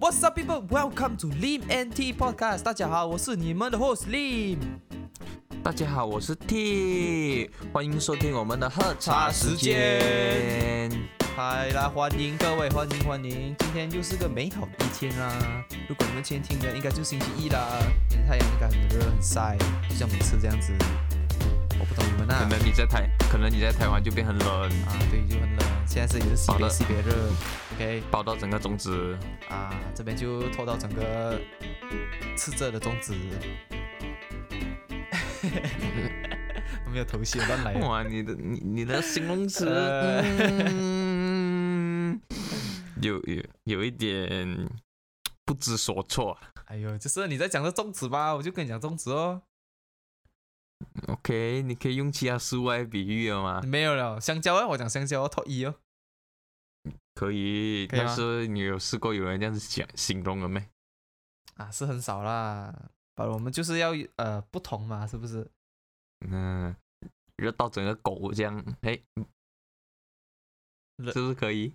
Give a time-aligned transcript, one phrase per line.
[0.00, 0.62] What's up, people?
[0.68, 2.62] Welcome to Lim NT Podcast.
[2.62, 4.58] 大家好，我是你们的 host Lim。
[5.62, 10.90] 大家好，我是 T，欢迎收听我们的喝茶时时间。
[11.36, 13.54] 嗨啦，欢迎各位，欢迎欢迎！
[13.58, 15.32] 今天又是个美好的一天啦。
[15.88, 17.78] 如果你们今天听的，应该就是星期一啦。
[18.08, 19.56] 今天太阳应该很热很晒，
[19.88, 20.72] 就像每次这样子。
[21.78, 22.56] 我不懂你们啊可。
[22.56, 24.48] 能你在台，可能你在台湾就变很冷，
[24.86, 25.53] 啊，对，就很冷。
[25.86, 27.14] 现在是也是西北好的西北热
[27.74, 29.16] ，OK 包到整个粽子。
[29.48, 31.40] 啊，这边就拖到整个
[32.36, 33.14] 赤着的粽子。
[36.84, 37.74] 我没有头绪，乱来。
[37.74, 39.66] 哇，你的你你的形容词，
[43.00, 44.68] 有有有一点
[45.44, 46.36] 不知所措。
[46.66, 49.42] 哎呦，就是你在讲的粽子吧，我就跟你讲粽子哦。
[51.08, 53.60] OK，你可以用其他食物来比喻了吗？
[53.62, 55.74] 没有了，香蕉啊，我讲香蕉哦，top 一哦。
[57.14, 60.68] 可以，可以但是你有试过有人这样子讲形容了没？
[61.54, 62.90] 啊，是很少啦。
[63.14, 65.48] 啊，我们就是要呃不同嘛，是不是？
[66.26, 66.74] 嗯，
[67.36, 69.00] 热到整个狗这样，哎，
[71.12, 71.72] 是不是可以？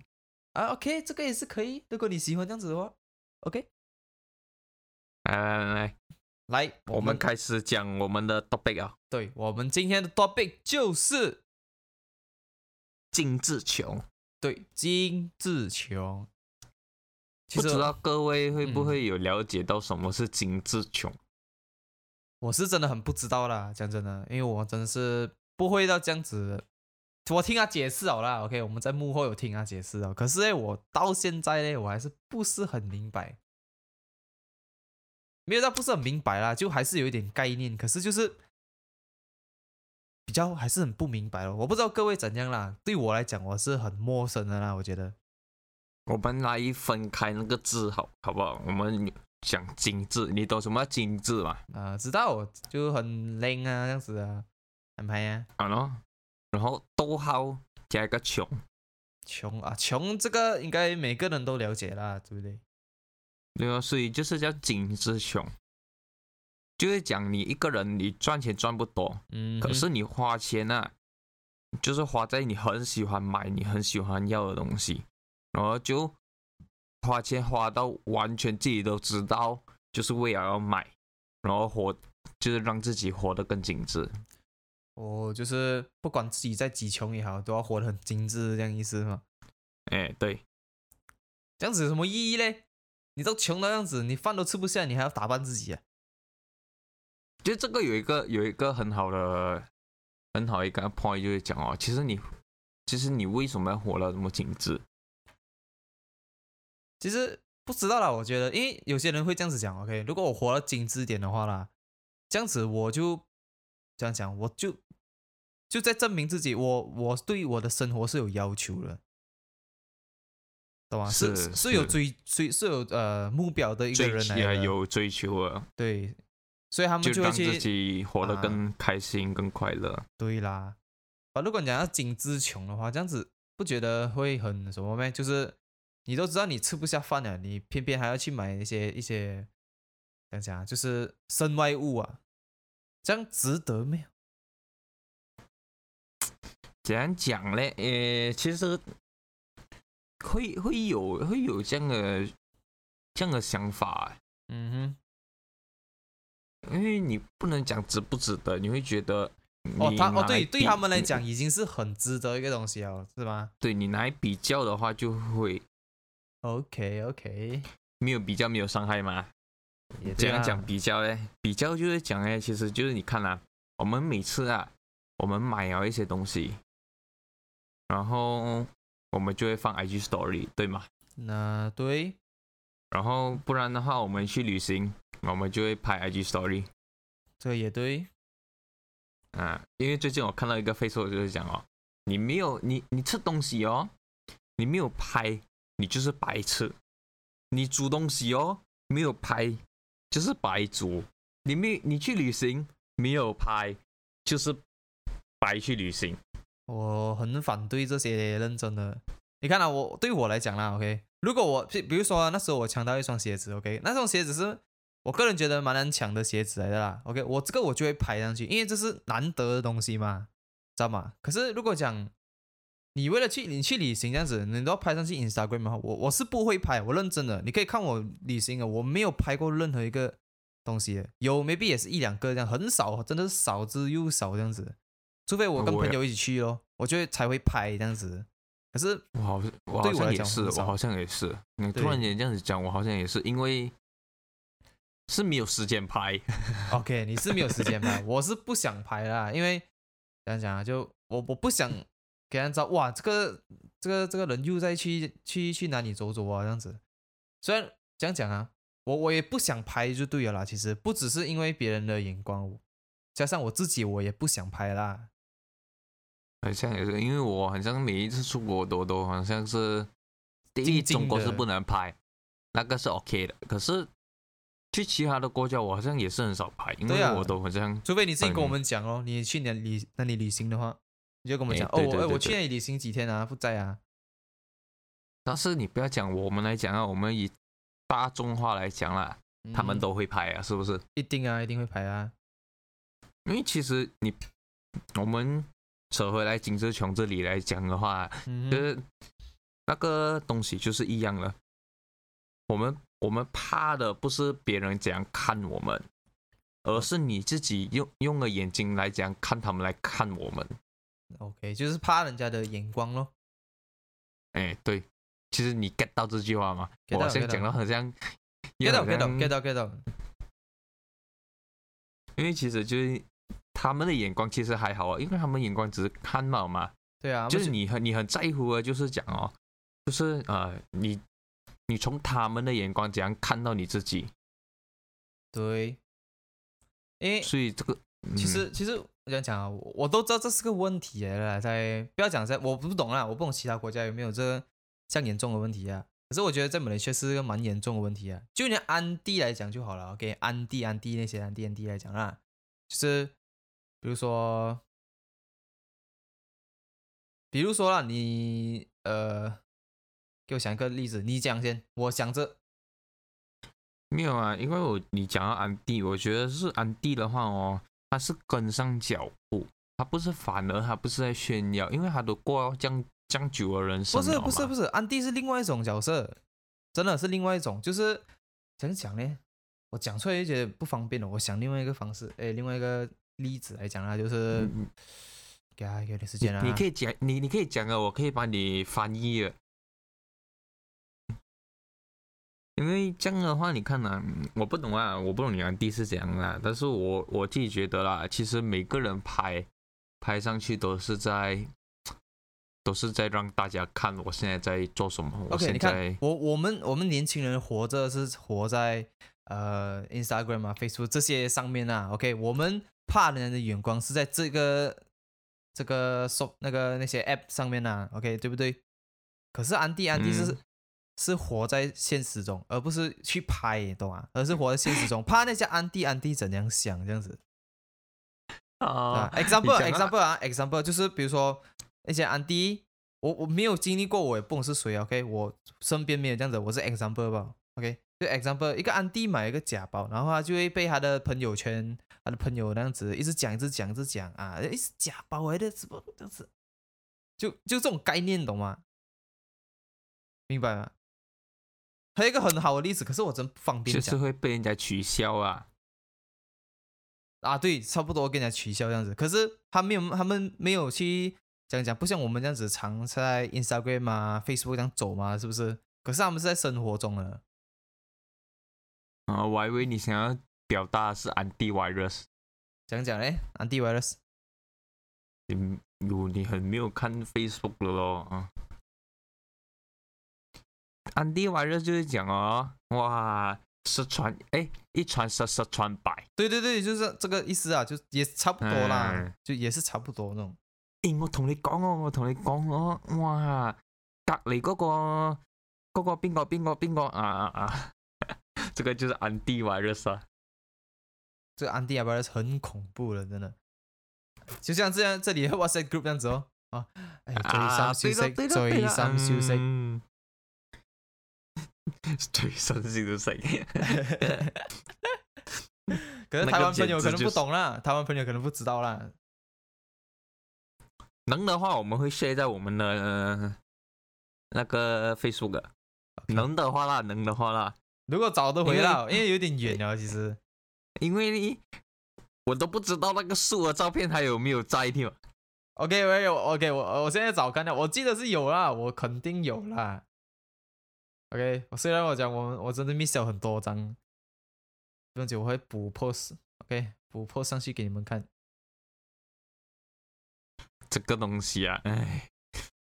[0.52, 1.84] 啊，OK，这个也是可以。
[1.88, 2.92] 如果你喜欢这样子的话
[3.40, 3.66] ，OK，
[5.22, 11.42] 来来来来，来，我们开始讲我们的 topic 啊，对我们今天的 topic 就是
[13.12, 14.04] 精致穷。
[14.40, 16.26] 对金志琼。
[17.46, 21.12] 其实不知道各位会不嗯会有了解到什么是精致穷？
[22.38, 26.64] 我是真的很不知道啦，讲真的，因为我真的是不会到这样子。
[27.30, 30.14] 我听他解释好啦 o k 我们在幕后有听他解释哦。
[30.14, 33.38] 可是呢，我到现在呢，我还是不是很明白，
[35.44, 38.36] 没有到不是很明白啦，就还是有一点概念，可是就是
[40.30, 41.56] 比较还是很不明白哦。
[41.56, 45.12] 我不知道各位怎样啦，对我来讲我是很陌生的啦，我觉得。
[46.04, 48.62] 我们来分开那个字好好不好？
[48.64, 51.58] 我们讲精致，你懂什么叫精致吗？
[51.74, 54.44] 啊、知道就很靓啊，这样子啊，
[54.94, 55.46] 安排啊。
[55.56, 55.90] 啊喏，
[56.52, 57.58] 然后逗号
[57.88, 58.48] 加一个穷，
[59.26, 62.60] 穷啊，穷这个应该每个人都了解啦，对不对？
[63.54, 65.44] 对啊，所以就是叫精致穷，
[66.80, 70.92] 就是讲你一个人你赚钱赚不多，嗯，可是你花钱啊，
[71.82, 75.04] 就是花在你很喜欢买、你很喜欢要的东西，
[75.52, 76.10] 然后就
[77.02, 80.90] 花钱花到完全自己都知道，就是为了要买，
[81.42, 81.94] 然后活
[82.38, 84.10] 就是让自己活得更精致。
[84.94, 89.20] 哦就是不管自己再几穷也好，都要活得很精致，这样意思吗？
[89.92, 90.46] 哎，对，
[91.58, 92.64] 这样子有什么意义嘞？
[93.16, 95.82] 你都穷到这样子，你饭都吃不下，你还要打扮自己啊？
[97.42, 99.68] 就这个有一个有一个很好的
[100.34, 102.20] 很好一个 point 就是讲哦，其实你
[102.86, 104.80] 其实你为什么要活得这么精致？
[106.98, 111.68] 其实不知道啦，我觉得，因为有些人会这样子讲，OK，如果我活得精致点的话啦，
[112.28, 113.20] 这样子我就
[113.96, 114.76] 这样讲，我就
[115.68, 118.98] 就在证明自己，我我对我的生活是有要求的，
[120.88, 121.10] 懂吗？
[121.10, 126.14] 是是是有追追是有呃目标的一个人来的，求啊有追求啊，对，
[126.70, 130.04] 所以他们就会去自己活得啊更开心、更快乐。
[130.16, 130.76] 对啦。
[131.32, 135.10] 啊，如果你讲要精致穷的话，这样子不觉得会很什么咩？
[135.12, 135.54] 就是
[136.04, 139.46] 你都知道你吃不下饭了，你偏偏还要去买一些一些，
[140.40, 142.20] 讲啊，就是身外物啊，
[143.02, 144.04] 这样值得没有？
[146.82, 147.74] 怎样讲嘞？
[147.76, 148.80] 呃，其实
[150.24, 152.26] 会会有会有这样的
[153.14, 154.18] 这样的想法，
[154.48, 154.96] 嗯
[156.70, 159.30] 因为你不能讲值不值得，你会觉得
[159.64, 165.62] 哼，哦，他哦，对，对他们来讲已经是很值得一个东西了，是吗对你拿来比较的话，就会
[166.42, 167.62] ？OK OK，
[167.98, 169.26] 没有比较没有伤害吗。
[170.02, 171.28] 也对啦怎样讲比较呢？
[171.40, 173.40] 比较就是讲呢，其实就是你看啦、
[173.78, 174.70] 我们每次啊，
[175.18, 176.54] 我们买了一些东西，
[177.88, 178.64] 然后
[179.10, 180.84] 我们就会放 IG Story，对吗？
[181.16, 182.14] 那对，
[182.90, 184.92] 然后不然的话，我们去旅行，
[185.22, 186.64] 我们就会拍 IG Story
[187.38, 188.06] 这个也对，
[189.32, 189.64] 啊。
[189.78, 191.64] 因为最近我看到一个 Facebook 就是讲哦，
[192.04, 193.88] 你没有你你吃东西哦，
[194.56, 195.40] 你没有拍，
[195.76, 196.70] 你就是白吃；
[197.50, 199.56] 你煮东西哦，没有拍，
[200.10, 201.02] 就是白煮；
[201.44, 202.66] 你没你去旅行
[202.96, 203.74] 没有拍，
[204.24, 204.54] 就是
[205.38, 206.16] 白去旅行。
[206.66, 209.00] 我很反对这些认真的。
[209.40, 214.58] 你看啊，我对我来讲啦，OK，如果我比比如说那时候我抢到一双鞋子，OK，那双鞋子是
[215.02, 220.28] 我个人觉得蛮难抢的鞋子来的啦，OK，我这个我就会拍上去，因为这是难得的东西嘛，
[220.76, 221.14] 知道吗？
[221.20, 222.08] 可是如果讲
[222.94, 225.78] 你为了去你去旅行这样子，你都要拍上去 Instagram 吗？
[225.82, 230.14] 我我是不会拍，我认真的，你可以看我旅行啊，我没有拍过任何一个
[230.64, 234.74] 东西，有 maybe 也是一两个这样，很少，真的是少之又少这样子。
[235.26, 238.24] 除非我跟朋友一起去咯，我就会才会拍这样子。
[238.72, 241.36] 可是我好像我好像也是，我好像也是。
[241.56, 243.72] 你突然间这样子讲，我好像也是，因为
[245.08, 246.20] 是没有时间拍。
[246.72, 249.60] OK，你是没有时间拍，我是不想拍啦，因为
[250.24, 251.68] 怎样讲啊，就我我不想
[252.28, 253.42] 给人知道，哇，这个
[253.80, 256.78] 这个这个人又在去去去哪里走走啊，这样子。
[257.42, 258.50] 虽然这样讲啊，
[258.84, 260.44] 我我也不想拍就对了啦。
[260.44, 262.56] 其实不只是因为别人的眼光，
[263.12, 265.09] 加上我自己，我也不想拍啦。
[266.42, 269.86] 好像也是，因为我好像每一次出国都都好像是
[270.54, 271.94] 第一中国是不能拍，
[272.52, 273.34] 那个是 OK 的。
[273.46, 273.86] 可是
[274.72, 280.76] 去其他的国家，我好像也是很少拍，因为我都好像除非你自己跟我嗯们讲哦，你去年旅那里旅行的话，
[281.22, 283.78] 你就跟我们诶讲、哦，我我去那里旅行几天啊，不在啊。
[285.22, 287.30] 但是你不要讲我们来讲啊，我们以
[287.86, 289.18] 大众化来讲啦，
[289.52, 290.80] 他们嗯都会拍啊，是不是？
[290.94, 292.10] 一定啊，一定会拍啊。
[293.24, 294.14] 因为其实你
[294.98, 295.44] 我们
[295.90, 298.78] 扯回来金志琼这里来讲的话，嗯，就是
[299.66, 301.34] 那个东西就是一样了。
[302.48, 305.82] 我们我们怕的不是别人怎样看我们，
[306.62, 310.46] 而是你自己用用了眼睛来讲看他们来看我们。
[311.18, 313.08] OK，就是怕人家的眼光咯。
[314.32, 314.82] 哎，对，
[315.32, 317.92] 其实你 get 到这句话吗？get 我好像 get 到讲到好像
[318.58, 319.70] get 到 get 到 get 到 get 到。
[322.16, 323.02] 因为其实就是
[323.52, 329.32] 他们的眼光其实还好啊，因为他们眼光只是看嘛嘛，对啊，就是你很你很在乎的，就是讲哦，
[329.86, 331.00] 就是呃，你
[331.66, 334.08] 你从他们的眼光怎样看到你自己，
[335.32, 335.76] 对，
[336.98, 337.74] 因为所以这个
[338.16, 344.44] 其嗯实其实我这样讲啊，我我都知道这是个问题来了，在不要讲在，我不懂啦，我不懂其他国家有没有这个
[344.88, 345.84] 这样严重的问题啊。
[346.08, 348.20] 可是我觉得在马来西亚是个蛮严重的问题啊。
[348.34, 352.18] 就连安迪来讲就好了，OK，安迪安迪那些安迪安迪来讲啦，
[352.68, 353.08] 就是
[353.80, 354.60] 比如说，
[357.30, 359.38] 比如说啦，你呃，
[360.26, 362.36] 给我想一个例子，你讲先，我想着
[363.88, 369.46] 没有啊，因为我你讲到安迪，我觉得是安迪的话哦，他是跟上脚步，
[369.76, 376.18] 他不是反而他不是在炫耀，因为他都过这样这样久的人生不是不是不是，安迪是另外一种角色，
[376.72, 378.00] 真的是另外一种，就是
[378.58, 379.18] 怎样讲呢？
[379.70, 381.08] 我讲出来就觉得不方便了。
[381.08, 382.88] 我想另外一个方式，哎，另外一个
[383.20, 384.66] 例子来讲啊，就是嗯
[385.56, 386.42] 给他给点时间啊。
[386.44, 389.32] 你可以讲你你可以讲啊，我可以帮你翻译的。
[392.56, 399.42] 因为这样的话，你看呐、嗯我不懂啊，我不懂你安迪是怎样啊，但是我我自己觉得啦，其实每个人拍
[399.98, 401.46] 拍上去都是在
[402.62, 408.86] 都是在让大家看我现在在做什么，我 OK，现你看在我我们我们年轻人活着是活在
[409.24, 411.88] 呃 Instagram 啊、Facebook 这些上面啊。
[411.92, 412.60] OK，我们
[412.90, 414.76] 怕人的眼光是在这个
[415.54, 417.88] 这个 so 那个那些 App 上面啊。
[417.92, 418.60] OK，对不对？
[419.32, 420.38] 可是安迪安迪是、嗯
[421.00, 424.06] 是活在现实中，而不是去拍，懂吗？
[424.12, 427.18] 而是活在现实中， 怕那些安迪安迪怎样想这样子。
[428.58, 428.68] 啊
[429.08, 431.42] 啊，example example 啊，example 就是比如说
[431.84, 432.64] 那些安迪，
[433.00, 446.30] 我我没有经历过，我也不懂是谁，OK，我身边没有这样子，我是 example 吧，OK，就 example 一个安迪买一个假包，然后他就会被他的朋友圈，他的朋友那样子一直讲，一直讲，一直讲啊，诶，是假包来的，怎么这样子？
[447.16, 448.62] 就就这种概念，懂吗？
[450.26, 450.72] 明白吗？
[451.94, 455.48] 还有一个很好的例子，可是我真不方便讲就是会被人家取消啊。
[457.20, 458.94] 啊，对，差不多跟人家取消这样子。
[458.94, 465.58] 可是他没有，他们没有去讲讲，不像我们这样子常在 Instagram 啊、Facebook 这样走嘛，是不是？
[465.82, 467.22] 可是他们是在生活中的，
[469.06, 470.16] 啊，我还以为你想要
[470.50, 472.06] 表达是 anti-virus，
[472.66, 473.94] 讲讲嘞，antivirus。
[475.28, 478.28] 你有你很没有看 Facebook 了咯啊。
[480.96, 486.08] anti-virus 就是讲哦，哇，十传哎，一传十，十传百。
[486.16, 490.36] 对对对，就是这个意思啊，就也差不多啦，嗯就也是差不多那种。
[490.82, 493.56] 誒，我同你讲哦，我同你讲哦，哇，
[494.04, 494.66] 隔離嗰、個
[495.80, 497.72] 嗰、個邊個邊個邊個啊啊啊，
[498.52, 500.02] 這個就是 anti-virus 啊。
[501.40, 503.32] 这个 antivirus 很恐怖了，真的。
[504.42, 506.66] 就像这样，这里的 WhatsApp group 这样子哦，啊，
[507.04, 509.32] 哎，最啊，心消息，對啦最對啦心消息。
[509.38, 509.80] 嗯
[512.12, 513.46] 最新消息。
[516.10, 518.90] 可是台湾朋友可能不懂啦，台湾朋友可能不知道啦。
[521.06, 523.36] 能的话我们会 share 在我们的、呃
[524.30, 525.50] 那个 Facebook，的
[526.08, 527.54] 能的话啦，能的话啦，
[527.86, 530.18] 如果找得回因为到，因为有点远了，其实。
[530.80, 531.40] 因为你
[532.26, 534.90] 我都不知道那个树的照片还有没有在听。
[535.54, 539.84] OK，我有 OK，我我现在找看到，我记得是有啦，我肯定有啦。
[541.10, 543.76] OK，我虽然我讲我我真的 miss 了很多张，
[544.94, 546.12] 不用紧，我会补 post。
[546.44, 548.06] OK，补 post 上去给你们看。
[550.70, 552.08] 这个东西啊，哎，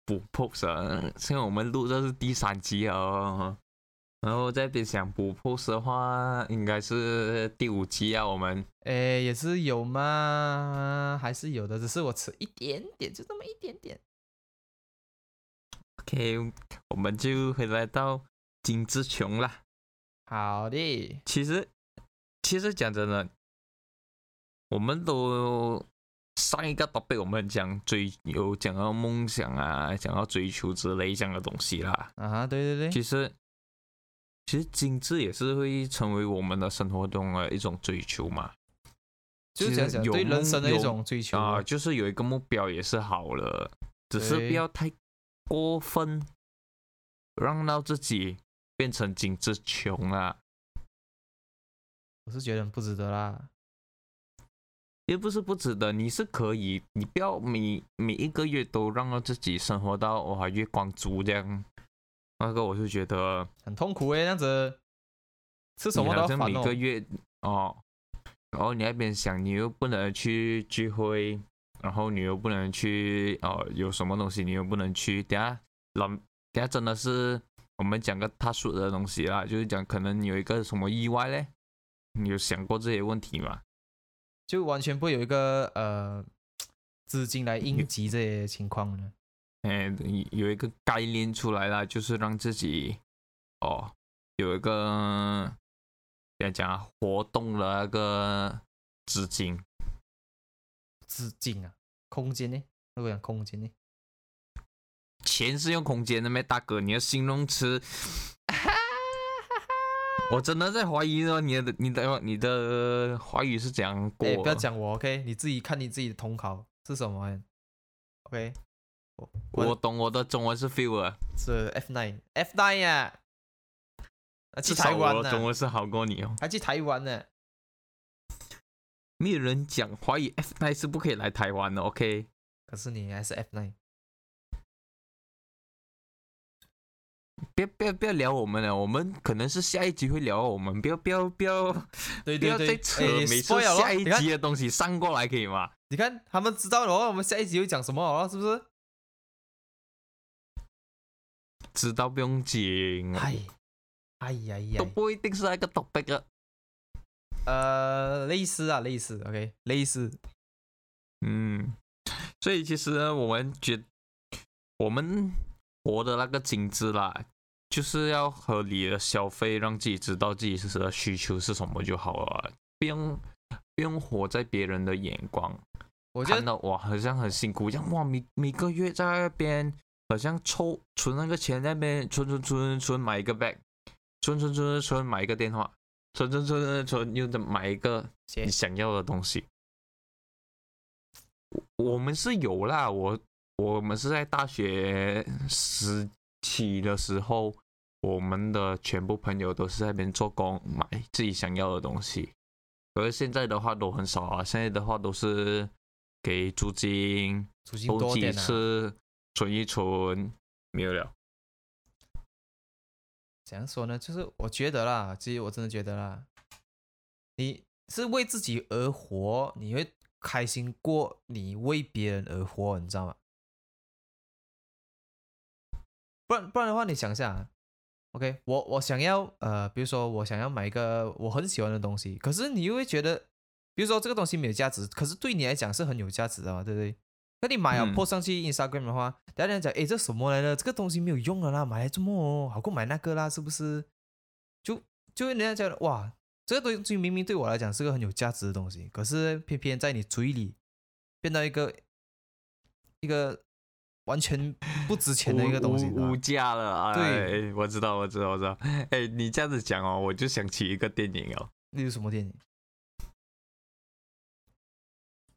[0.06, 3.58] 补 post 啊，现在我们录这是第三集哦，
[4.24, 11.20] 然后在边想补 pose 的话，应该是第五集啊，我们诶，也是有吗？
[11.22, 14.00] 还是有的，只是我迟一点点，就这么一点点。
[15.98, 16.54] OK，
[16.92, 18.24] 我们就回来到
[18.62, 19.64] 金志琼啦。
[20.28, 21.68] 好的，其实，
[22.44, 23.28] 其实讲真的，
[24.70, 25.86] 我们都
[26.38, 32.14] 上一个 topic 我们讲追有讲到梦想啊，讲到追求之类这样的东西啦。
[32.16, 33.30] 啊哈，对对对，其实，
[34.46, 38.54] 其实精致也是会成为我们的生活中的一种追求嘛。
[39.54, 41.62] 就是讲讲有对人生的一种追求啊、啊。
[41.62, 43.72] 就是有一个目标也是好了，
[44.10, 44.92] 只是不要太
[45.46, 46.22] 过分，
[47.36, 48.38] 让到自己
[48.76, 50.38] 变成精致穷啊。
[52.26, 53.50] 我是觉得不值得啦。
[55.06, 61.66] 也不是不值得，你是可以，你不要每每一个月都让到自己生活到哇月光族这样，
[62.46, 64.80] 那个我就觉得很痛苦诶，这样子
[65.78, 66.46] 吃什么都要烦哦。
[66.46, 67.04] 每个月
[67.42, 67.76] 哦，
[68.52, 71.40] 然后你那边想你又不能去聚会，
[71.82, 75.60] 然后你又不能去哦有什么东西你又不能去，等下
[75.94, 76.22] 老等
[76.54, 77.42] 下真的是
[77.78, 81.48] 我们讲个特殊的东西啦，就是讲可能有一个什么意外嘞，
[82.20, 83.62] 你有想过这些问题吗？
[84.46, 86.24] 就完全不会有一个呃
[87.08, 89.12] 资金来应急这些情况呢。
[89.64, 89.94] 哎，
[90.32, 93.00] 有一个概念出来了，就是让自己
[93.62, 93.92] 哦
[94.38, 95.56] 有一个
[96.38, 98.62] 怎样讲啊，活动的那个
[99.06, 99.60] 资金。
[101.08, 101.74] 资金啊，
[102.10, 102.64] 空间呢？
[102.96, 103.72] 如果讲空间呢？
[105.24, 106.82] 钱是用空间的咩，大哥？
[106.82, 107.82] 你的形容词，
[110.32, 114.42] 我真的在怀疑哦，你的你的你的华语是怎样过哎，的？
[114.42, 115.24] 不要讲我，OK？
[115.24, 117.42] 你自己看你自己的统考是什么
[118.24, 118.54] ？OK？
[119.16, 123.14] 我我懂我的中文是 feel 啊，是 F nine F nine 呀，
[124.52, 126.36] 啊去台湾呢中，文是好过你哦。
[126.40, 127.24] 还去台湾呢。
[129.18, 132.28] 没有人讲华语 F 那是不可以来台湾的，OK？
[132.68, 133.74] 可是你还是 F nine，
[137.56, 141.72] 不要不要不要聊我们了，我们可能是下一集会聊我们，不要不要不要
[142.26, 145.72] 对不要再扯哎你每次 spoil 了咯下一集的东西上过来可以吗？
[145.90, 148.66] 你看他们知道了哦，我们下一集会讲什么了，是不是？
[151.74, 153.38] 知道不用紧，哎，
[154.20, 154.78] 哎呀呀。
[154.78, 156.26] 都，不一定是那个 topic 的。
[157.46, 160.10] 呃，类似啊，类似，OK，类似，
[161.26, 161.74] 嗯，
[162.40, 163.84] 所以其实呢我们觉
[164.78, 165.30] 我们
[165.84, 167.26] 活的那个精致啦，
[167.70, 173.20] 就是要合理的消费，让自己知道自己是的需求是什么就好了，不用
[173.76, 175.54] 不用活在别人的眼光，
[176.14, 179.74] 我觉得看到哇好像很辛苦，这样哇每每个月在那边
[180.14, 183.58] 好像抽存那个钱在那边存存存存买一个 bag，
[184.22, 185.74] 存存存存存买一个电话，
[186.14, 189.44] 存存存存存又再买一个谢你想要的东西。
[191.50, 193.20] 我我们是有啦，我
[193.58, 196.08] 我们是在大学时
[196.42, 197.52] 期的时候，
[198.02, 202.32] 我们的全部朋友都是在那边做工买自己想要的东西。
[202.94, 205.68] 而现在的话都很少啊，现在的话都是
[206.22, 208.32] 给租金，租金多点
[209.34, 210.34] 存一存，
[210.72, 211.14] 没有了。
[213.46, 214.00] 怎样说呢？
[214.00, 216.26] 就是我觉得啦，其实我真的觉得啦，
[217.36, 223.16] 你是为自己而活，你会开心过你为别人而活，你知道吗？
[226.26, 227.50] 不然不然的话，你想一下
[228.14, 233.28] ，OK，我我想要呃，比如说我想要买一个我很喜欢的东西，可是你又会觉得，
[233.76, 236.96] 比如说这个东西没有价值，可是对你来讲是很有价值的嘛，对不对？
[237.44, 240.56] 那你买了嗯 po 上去 Instagram 的话，大家讲，诶，这什么来的？
[240.56, 242.50] 这个东西没有用了啦，买来做么哦？
[242.50, 243.84] 好过买那个啦，是不是？
[244.64, 244.82] 就
[245.14, 246.14] 就会人家觉得，哇，
[246.46, 250.56] 这个东西明明对我来讲是个很有价值的东西，可是偏偏在你嘴里
[251.20, 251.76] 变到一个
[253.02, 253.44] 一个
[254.06, 254.56] 完全
[254.88, 256.94] 不值钱的一个东西，无无价了啊。
[256.94, 258.58] 对哎，我知道，我知道，我知道。
[258.92, 262.34] 哎，你这样子讲哦，我就想起一个电影哦，那是什么电影？《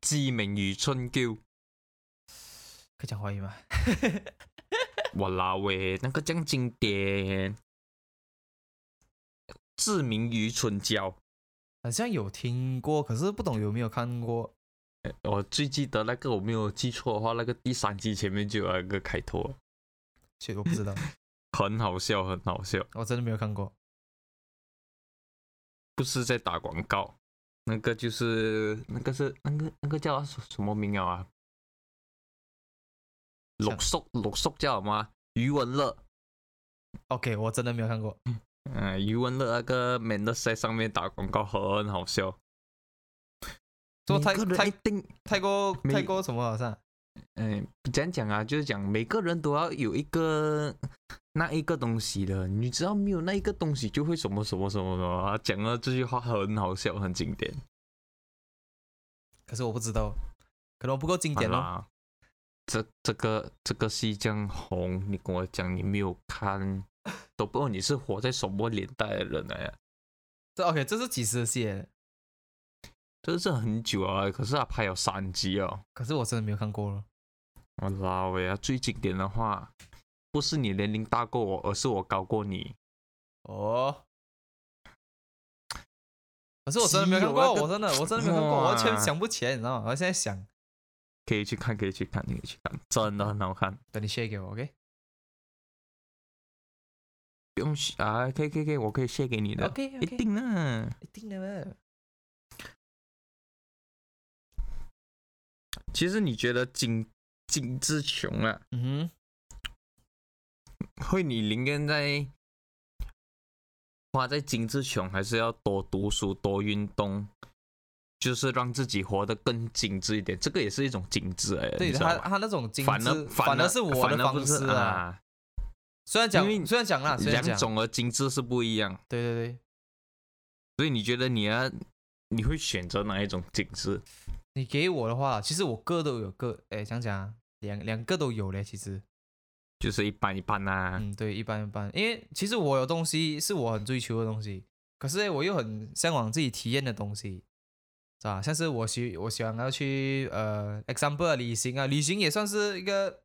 [0.01, 1.35] 志明与春嬌》。
[2.99, 3.55] 可以讲华语吗？
[5.15, 7.57] 我啦喂，那个这样经典，
[9.77, 11.17] 志明与春娇。
[11.83, 14.53] 好像有听过，可是不懂有没有看过。
[15.23, 19.55] 我最记得那个，我没有记错的话，那个第三集前面就有那个开头，
[20.41, 20.93] 其实我不知道，
[21.57, 22.85] 很好笑，很好笑。
[22.95, 23.73] 我真的没有看过。
[25.95, 27.19] 不是在打广告，
[27.65, 31.27] 那个就是那个是那个那个叫什什么名啊？
[33.59, 35.09] 陆叔，陆叔叫什么？
[35.35, 35.97] 余文乐。
[37.09, 38.17] OK，我真的没有看过。
[38.73, 42.37] 嗯，余文乐那个 man 的在上面打广告很好笑。
[44.07, 46.77] 做泰每个人泰定，泰国每泰国什么好像？
[47.35, 48.45] 嗯，怎样讲啊？
[48.45, 50.75] 就是讲每个人都要有一个
[51.33, 55.39] 那一个东西的，你只要没有那一个东西，就会什么什么什么什么啊。
[55.39, 57.53] 讲了这句话很好笑，很经典。
[59.47, 60.15] 可是我不知道，
[60.79, 61.87] 可能我不够经典咯。
[62.67, 66.85] 啦，这这个这个戏这样红，你跟我讲你没有看，
[67.37, 69.75] 都不知道你是活在什么年代的人来呀？
[70.55, 71.85] 这 OK，这是几时的戏？
[73.23, 75.85] 这是很久啊，可是他拍有三集哦。
[75.93, 77.05] 可是我真的没有看过了。
[77.83, 79.73] 我老喂啊，最经典的话，
[80.31, 82.75] 不是你年龄大过我，而是我高过你。
[83.43, 84.05] 哦。
[86.65, 89.91] 可是我真的没有看过，我真的我真的没有看过，我完全想不起来，你知道吗？
[89.91, 90.47] 我现在想，
[91.27, 93.77] 可以去看，可以去看，可以去看，真的很好看。
[93.91, 94.73] 等你 share 给我，OK？
[97.55, 100.97] 不用啊，可以可以可以，我可以 share 给你的 OK，OK 一定的。
[101.01, 101.77] 一定的呗。
[105.93, 107.11] 其实你觉得金
[107.47, 109.11] 金志琼啊，嗯
[110.97, 112.29] 哼会你宁愿在
[114.13, 117.27] 花在精致穷，还是要多读书、多运动，
[118.19, 120.39] 就是让自己活得更精致一点？
[120.39, 124.81] 这个也是一种精致哎，哼，对他他那种精致，反而反而是我的方式啊。
[124.81, 125.21] 啊，
[126.07, 129.59] 虽然讲虽然讲啦，虽然讲，两种的精致是不一样，对对对，
[130.77, 131.71] 所以你觉得你要
[132.31, 134.01] 你会选择哪一种精致？
[134.55, 139.03] 你给我的话，其实我各都有各，哎，讲讲啊，两两个都有嘞，其实。
[139.79, 144.65] 就是一般一般呐、嗯，对，一般一般，因为其实我有东西是我很追求的东西，
[144.99, 147.45] 可是我又很向往自己体验的东西，
[148.27, 148.43] 是吧？
[148.43, 153.23] 像是我喜我喜欢要去呃，example 啊旅行啊，旅行也算是一个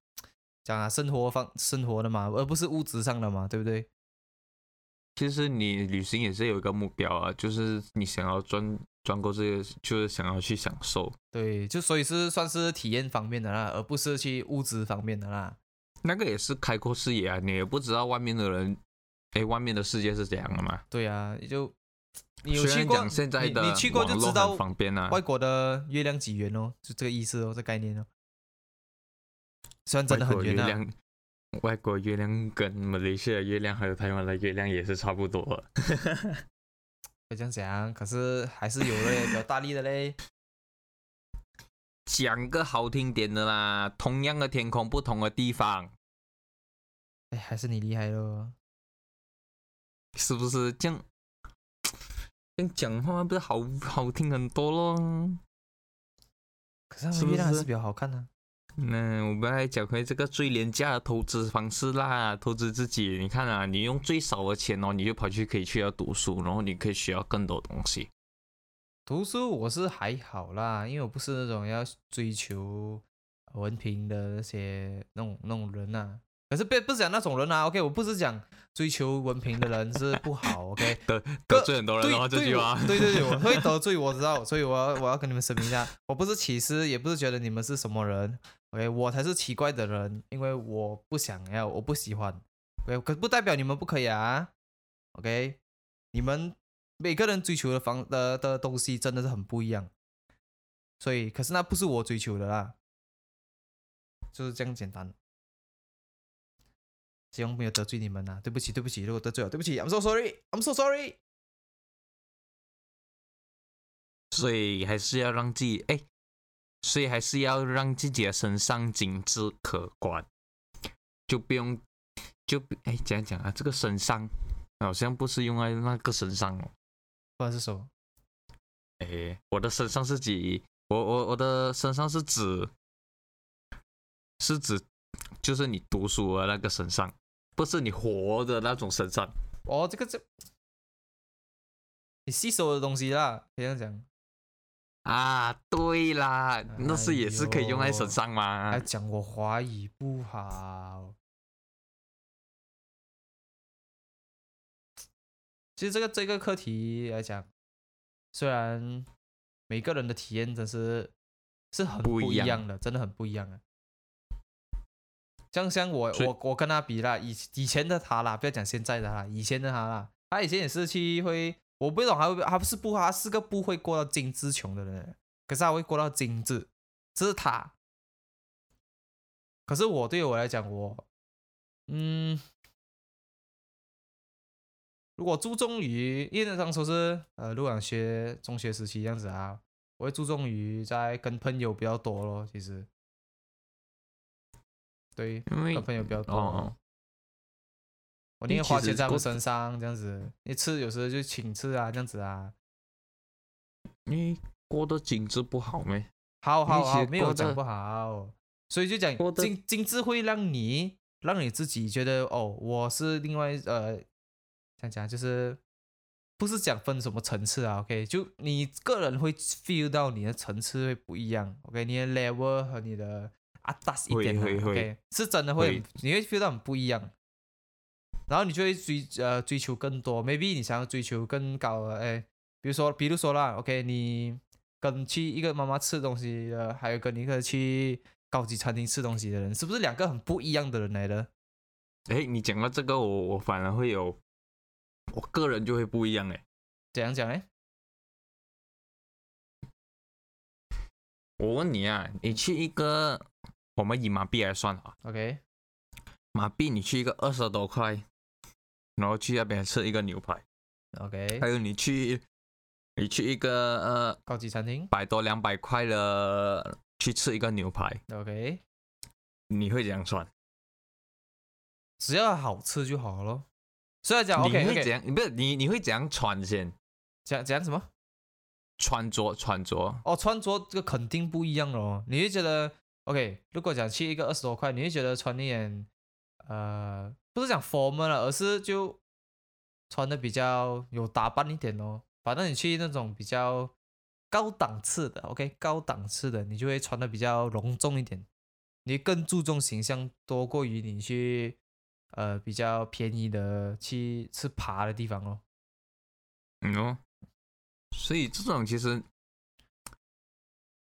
[0.64, 3.88] 讲啊生活方生活的嘛，而不是物质上的嘛，对不对？
[5.16, 11.12] 其实你旅行也是有一个目标啊，就是你想要赚赚够这个，就是想要去享受。
[11.30, 15.58] 对，就所以是算是体验方面的啦，而不是去物质方面的啦。
[16.04, 18.78] 那个也是开阔视野啊，你也不知道外面的人，
[19.32, 20.82] 哎，外面的世界是怎样的嘛。
[20.90, 21.72] 对啊，也就
[22.44, 28.06] 你有去过，现在的你你去过就知道方便啊，外国的月亮几圆哦，就这个意思哦，这概念哦。
[29.86, 30.94] 虽然真的很圆啊，
[31.62, 35.64] 外国月亮跟马来西亚的月亮还有台湾的月亮也是差不多的。
[37.30, 40.16] 会这样讲，可是还是有嘞，比较大力的嘞。
[42.06, 45.94] 讲个好听点的啦，同样的天空，不同的地方，
[47.30, 48.52] 哎，还是你厉害咯。
[50.18, 51.06] 是不是这样？
[52.68, 55.38] 这样讲话不是好好听很多咯？
[56.90, 58.28] 可是他是不是们月亮还是比较好看的、
[58.76, 63.18] 那我们来讲回这个最廉价的投资方式啦，投资自己。
[63.18, 68.10] 你看啊，你用最少的钱哦，你就跑去可以去要读书，然后你可以学到更多东西。
[69.06, 73.02] 读书我是还好啦，因为我不是那种要追求
[73.54, 76.20] 文凭的那些那种那种人呐、
[76.52, 78.38] 可是不不是讲那种人啊，OK，我不是讲
[78.74, 82.78] 追求文凭的人是不好，OK， 得得罪很多人对的话，这句话。
[82.86, 88.38] 对对 对，我会得罪，我知道，所以我要我要跟你们声明一下，我不是歧视，也不是觉得你们是什么人
[88.72, 92.38] ，OK，我才是奇怪的人，因为我不想要，我不喜欢
[92.86, 94.50] ，OK，可不代表你们不可以啊
[95.14, 95.58] ，OK，
[96.12, 96.54] 你们
[96.98, 99.90] 每个人追求的方的的东西真的是很不一样，
[101.00, 102.74] 所以可是那不是我追求的啦，
[104.34, 105.14] 就是这样简单。
[107.32, 111.18] 希望没有得罪你们呐、对不起，对不起，如果得罪了，对不起，I'm so sorry，I'm so sorry。
[114.32, 116.00] 所以还是要让自己哎，
[116.82, 120.26] 所以还是要让自己的身上精致可观，
[121.28, 121.80] 就不用
[122.46, 123.52] 就哎怎样讲啊？
[123.52, 124.28] 这个身上
[124.80, 126.72] 好像不是用在那个身上哦。
[127.38, 127.88] 不然是什么？
[129.00, 132.70] 哎，我的身上是指我我我的身上是指
[134.40, 134.82] 是指
[135.42, 137.14] 就是你读书的那个身上，
[137.56, 139.32] 不是你活的那种身上。
[139.66, 140.20] 哦，这个这，
[142.26, 144.06] 你吸收的东西啦，可以这样讲。
[145.04, 148.80] 啊，对啦，那是也是可以用在身上嘛还。
[148.80, 151.16] 讲我华语不好。
[155.76, 157.50] 其实这个这个课题来讲，
[158.32, 159.04] 虽然
[159.66, 161.12] 每个人的体验真是
[161.72, 163.60] 是很不不一样一样的，真的很不一样啊。
[165.52, 175.16] 像像我我我跟他比啦，以以前的他啦，不要讲现在的他啦，以前的他啦，他以前也是去会，我不懂他会他不是不他是个不会过到精致穷的人，
[175.48, 176.70] 可是他会过到精致，
[177.14, 177.74] 这是他。
[179.66, 181.08] 可是我对我来讲，我
[181.88, 182.42] 嗯，
[185.16, 189.60] 如果注重于，因为当初是呃，如果学中学时期这样子啊，
[189.98, 192.86] 我会注重于在跟朋友比较多咯，其实，
[195.22, 196.34] 对，因为朋友比较多。
[196.34, 196.76] 哦哦。
[198.40, 202.54] 我宁愿花钱在我身上，这样子，一次有时候就请吃啊，这样子啊，
[204.06, 204.36] 因为
[204.68, 206.12] 过得精致不好咩？
[206.42, 208.32] 好好好，没有讲不好，
[208.70, 213.98] 所以就讲精精致会让你让你自己觉得哦，我是另外呃，
[214.78, 215.56] 这样讲就是
[216.36, 227.12] 不是讲分什么层次啊，OK，就你个人会 feel 到你的层次会不一样，OK，你的 level 和你的啊大一点啊会会，OK，是真的会会，你会 feel 到很不一样。
[228.28, 232.20] 然后你就会追呃追求更多，maybe 你想要追求更高的，哎，
[232.62, 234.40] 比如说比如说啦，OK，你
[234.80, 241.28] 跟去一个妈妈吃东西的，还有跟一个去高级餐厅吃东西的人，是不是两个很不一样的人来的？
[242.10, 244.18] 哎，你讲到这个，我我反而会有，
[245.14, 246.46] 我个人就会不一样哎。
[246.94, 247.44] 怎样讲呢？
[251.38, 253.31] 我问你啊，你去一个，
[253.76, 255.40] 我们以马币来算啊，OK，
[256.34, 258.04] 马币你去一个二十多块，
[258.96, 260.44] 然后去那边吃一个牛排
[261.00, 262.22] ，OK，还有你去，
[262.96, 268.60] 你去一个呃高级餐厅百多两百块的去吃一个牛排，，OK，
[269.48, 270.30] 你会怎样算？
[272.00, 273.44] 只要好吃就好了。
[274.04, 275.02] 所以讲你会怎样？
[275.14, 276.74] 不是你你会怎样穿先？
[277.24, 277.90] 讲讲什么？
[278.80, 282.04] 穿着穿着，哦，穿着这个肯定不一样哦。
[282.08, 282.74] 你会觉得
[283.12, 285.86] OK，如果讲去一个二十多块，你会觉得穿一点
[286.48, 289.02] 呃，不是讲 formal 了，而是就
[289.90, 292.04] 穿的比较有打扮一点哦。
[292.24, 293.70] 反正你去那种比较
[294.30, 298.26] 高档次的，OK，高档次的，你就会穿的比较隆重一点，
[298.86, 301.60] 你更注重形象多过于你去
[302.12, 305.42] 呃比较便宜的去吃爬的地方哦。
[306.62, 306.98] 嗯，
[307.94, 309.04] 所以这种其实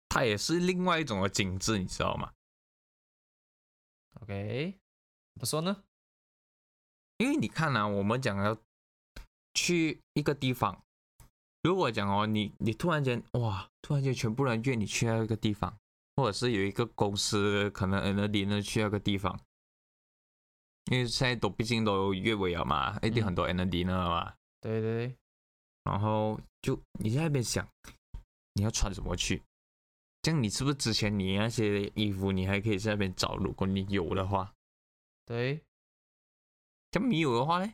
[0.09, 2.33] 它也是另外一种的精致，你知道吗
[4.21, 4.77] ？OK，
[5.35, 5.83] 怎么说呢？
[7.17, 8.57] 因为你看啊，我们讲要
[9.53, 10.83] 去一个地方，
[11.61, 15.77] 如果讲哦，你你突然间哇，突然间全部人约你去那个地方，
[16.15, 19.39] 或者是有一个公司可能 N 零呢去那个地方，
[20.85, 25.17] 因为现在都毕竟都月尾了嘛，一定嗯很多 N 零了嘛，对对对，
[25.83, 27.67] 然后就你在那边想
[28.53, 29.43] 你要穿什么去，
[30.21, 34.53] 这样你是不是之前你那些衣服你还可以在那边找，如果你有的话，
[35.25, 35.63] 对，
[36.91, 37.73] 这样没有的话呢，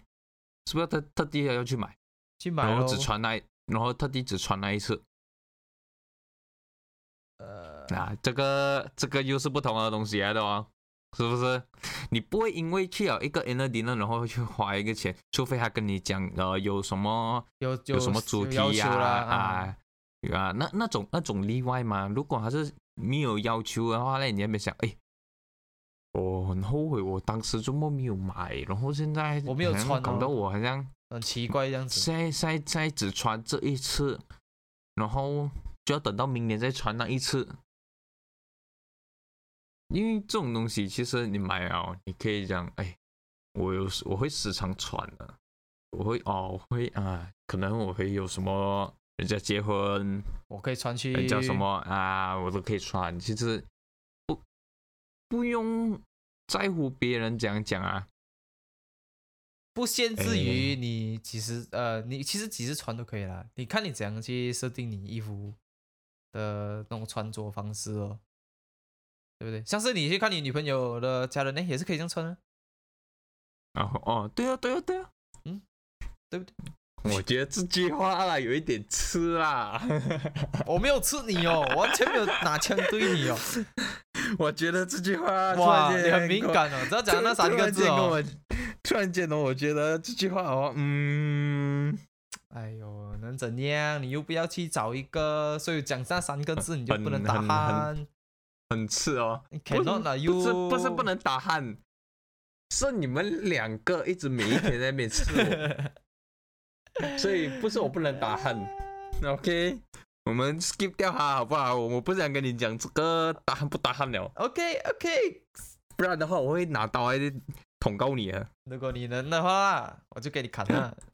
[0.68, 1.98] 是不是要特特地要去买？
[2.38, 5.04] 去买然后只穿那，然后特地只穿那一次。
[7.38, 10.68] 呃，啊，这个这个又是不同的东西来的哦，
[11.18, 11.64] 是不是？
[12.12, 19.78] 你不会因为去了一个 N 二 D 呢，然后去花一个钱，除非他跟你讲呃有什么有有什么主题呀啊
[20.30, 22.08] 那那种那种例外嘛。
[22.08, 24.96] 如果还是没有要求的话呢，你那边想，哎，
[26.14, 30.86] 我很后悔我当时怎么没有买，然后现在我没有穿哦搞得我好像。
[31.12, 32.00] 很奇怪这样子。
[32.00, 34.20] 现在现在现在只穿这一次，
[34.96, 35.50] 然后
[35.86, 37.48] 就要等到明年再穿那一次。
[39.90, 42.98] 因为这种东西，其实你买啊，你可以讲，哎，
[43.54, 45.36] 我有我会时常穿的，
[45.92, 53.18] 我会哦，我会啊，可能我会有什么人家结婚，我可以穿去人家什么啊，我都可以穿。
[53.20, 53.64] 其实
[54.26, 54.42] 不
[55.30, 56.02] 不用
[56.48, 58.08] 在乎别人怎样讲啊，
[59.74, 63.48] 不限制于你几时呃，你其实几时穿都可以啦。
[63.56, 65.54] 你看你怎样去设定你衣服
[66.34, 68.20] 的那种穿着方式哦，
[69.40, 69.64] 对不对？
[69.64, 72.38] 像是你去看你女朋友的家人呢，也是可以这样穿的。
[73.74, 75.10] 然后哦，对啊，对啊，对啊，
[75.46, 75.62] 嗯，
[76.30, 76.56] 对不对？
[77.14, 79.82] 我觉得这句话啦有一点吃啦，
[80.66, 83.38] 我没有刺你哦，完全没有拿枪对你哦。
[84.40, 88.24] 我觉得这句话哇，很敏感哦，只要讲那三个字哦。
[88.82, 91.98] 突然间跟我觉得这句话哦，嗯，
[92.54, 94.02] 哎呦，能怎样？
[94.02, 98.06] 你又不要去找一个，所以讲那三个字你就不能打鼾。
[98.70, 99.44] 很刺哦。
[99.52, 101.78] 你不是 cannot 啦，不是又不是不能打鼾，
[102.74, 105.92] 是你们两个一直每一天在那边刺我，
[107.18, 108.66] 所以不是我不能打鼾。
[109.26, 109.80] OK，
[110.26, 111.76] 我们 skip 掉它好不好？
[111.76, 115.44] 我不想跟你讲这个打鼾不打鼾了，OK OK，
[115.96, 117.18] 不然的话我会拿刀来
[117.80, 118.50] 捅告你啊。
[118.66, 120.98] 如果你能的话，我就给你砍了。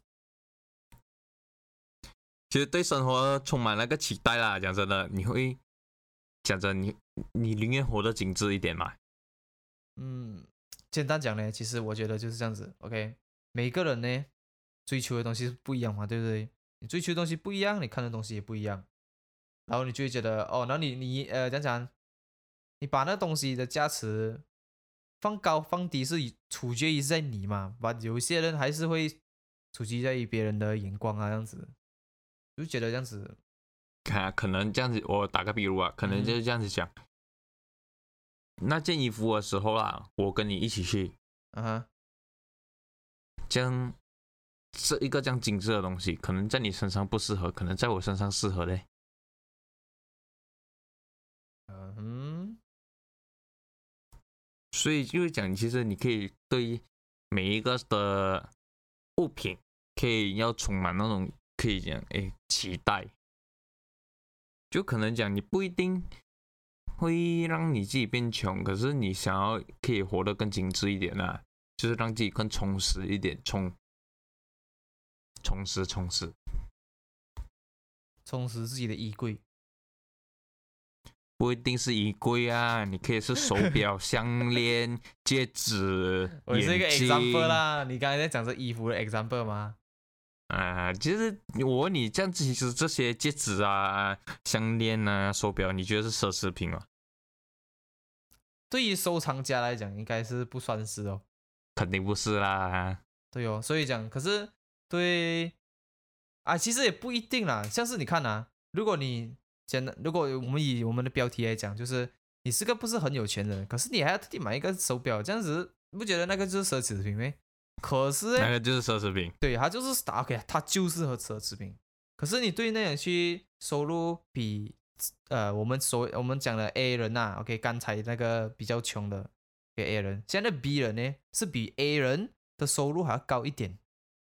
[2.49, 4.59] 其实对生活充满那个期待啦。
[4.59, 5.57] 讲真的，你会
[6.43, 6.95] 讲真，你
[7.31, 8.93] 你宁愿活得精致一点嘛？
[9.95, 10.43] 嗯，
[10.91, 12.73] 简单讲呢，其实我觉得就是这样子。
[12.79, 13.15] OK，
[13.53, 14.25] 每个人呢
[14.91, 16.49] 追求的东西是不一样嘛，对不对？
[16.80, 18.86] 你追求的东西不一样，你看的东西也不一样，
[19.67, 21.88] 然后你就会觉得哦，然后你你呃讲讲，
[22.80, 24.41] 你把那东西的价值
[25.21, 29.08] 放高放低是以取决于在你嘛，把有些人还是会
[29.71, 31.69] 取决于在于别人的眼光啊，这样子，
[32.58, 33.38] 就觉得这样子，
[34.04, 36.91] 看、啊，可能这样子，我打个比如啊，可能就是这样子讲。
[38.63, 41.15] 那件衣服的时候啦，我跟你一起去，
[41.51, 41.88] 啊哈，
[43.47, 43.93] 这样
[44.71, 48.86] 这一个这样精致的东西，可能在你身上不适合，可能在我身上适合嘞。
[51.67, 52.57] 嗯哼，
[54.71, 56.81] 所以就是讲，其实你可以对
[57.29, 58.49] 每一个的
[59.17, 59.57] 物品，
[59.95, 63.07] 可以要充满那种可以讲哎期待，
[64.69, 66.03] 就可能讲你不一定
[66.97, 71.43] 会让你自己变穷，可是你想要可以活得更精致一点啊，
[71.77, 73.71] 就是让自己更充实一点，充
[75.41, 76.34] 充实充实。
[78.23, 79.39] 充实自己的衣柜。
[81.38, 89.75] 不一定是衣柜啊，你可以是手表、 项链、戒指、我是一个 example 啦，你刚才在讲这衣服的 example 吗？
[90.49, 96.86] 啊，其实我问你，这样子其实这些戒指啊、项链啊、手表，你觉得是奢侈品吗？
[98.69, 101.23] 对于收藏家来讲，应该是不算是哦。
[101.73, 103.01] 肯定不是啦。
[103.32, 104.47] 对哦，所以讲，可是
[104.91, 105.54] 对
[106.43, 107.63] 啊，其实也不一定啦。
[107.63, 112.10] 像是你看啊，如果你简单，如果我们以我们的标题来讲，就是
[112.43, 117.34] 你是个不是很有钱人，可是你还要特地买一个手表，这样子你不觉得那个就是奢侈品吗？
[117.82, 119.32] 可是，那个就是奢侈品。
[119.39, 121.75] 对，它就是打 OK，它就是和奢侈品。
[122.17, 124.75] 可是你对那些去收入比
[125.30, 129.32] 呃我们所我们讲的 A 人呐、o k 刚才那个比较穷的
[129.75, 133.80] 给 A 人，现在的 B 人呢是比 A 人的收入还要高一点，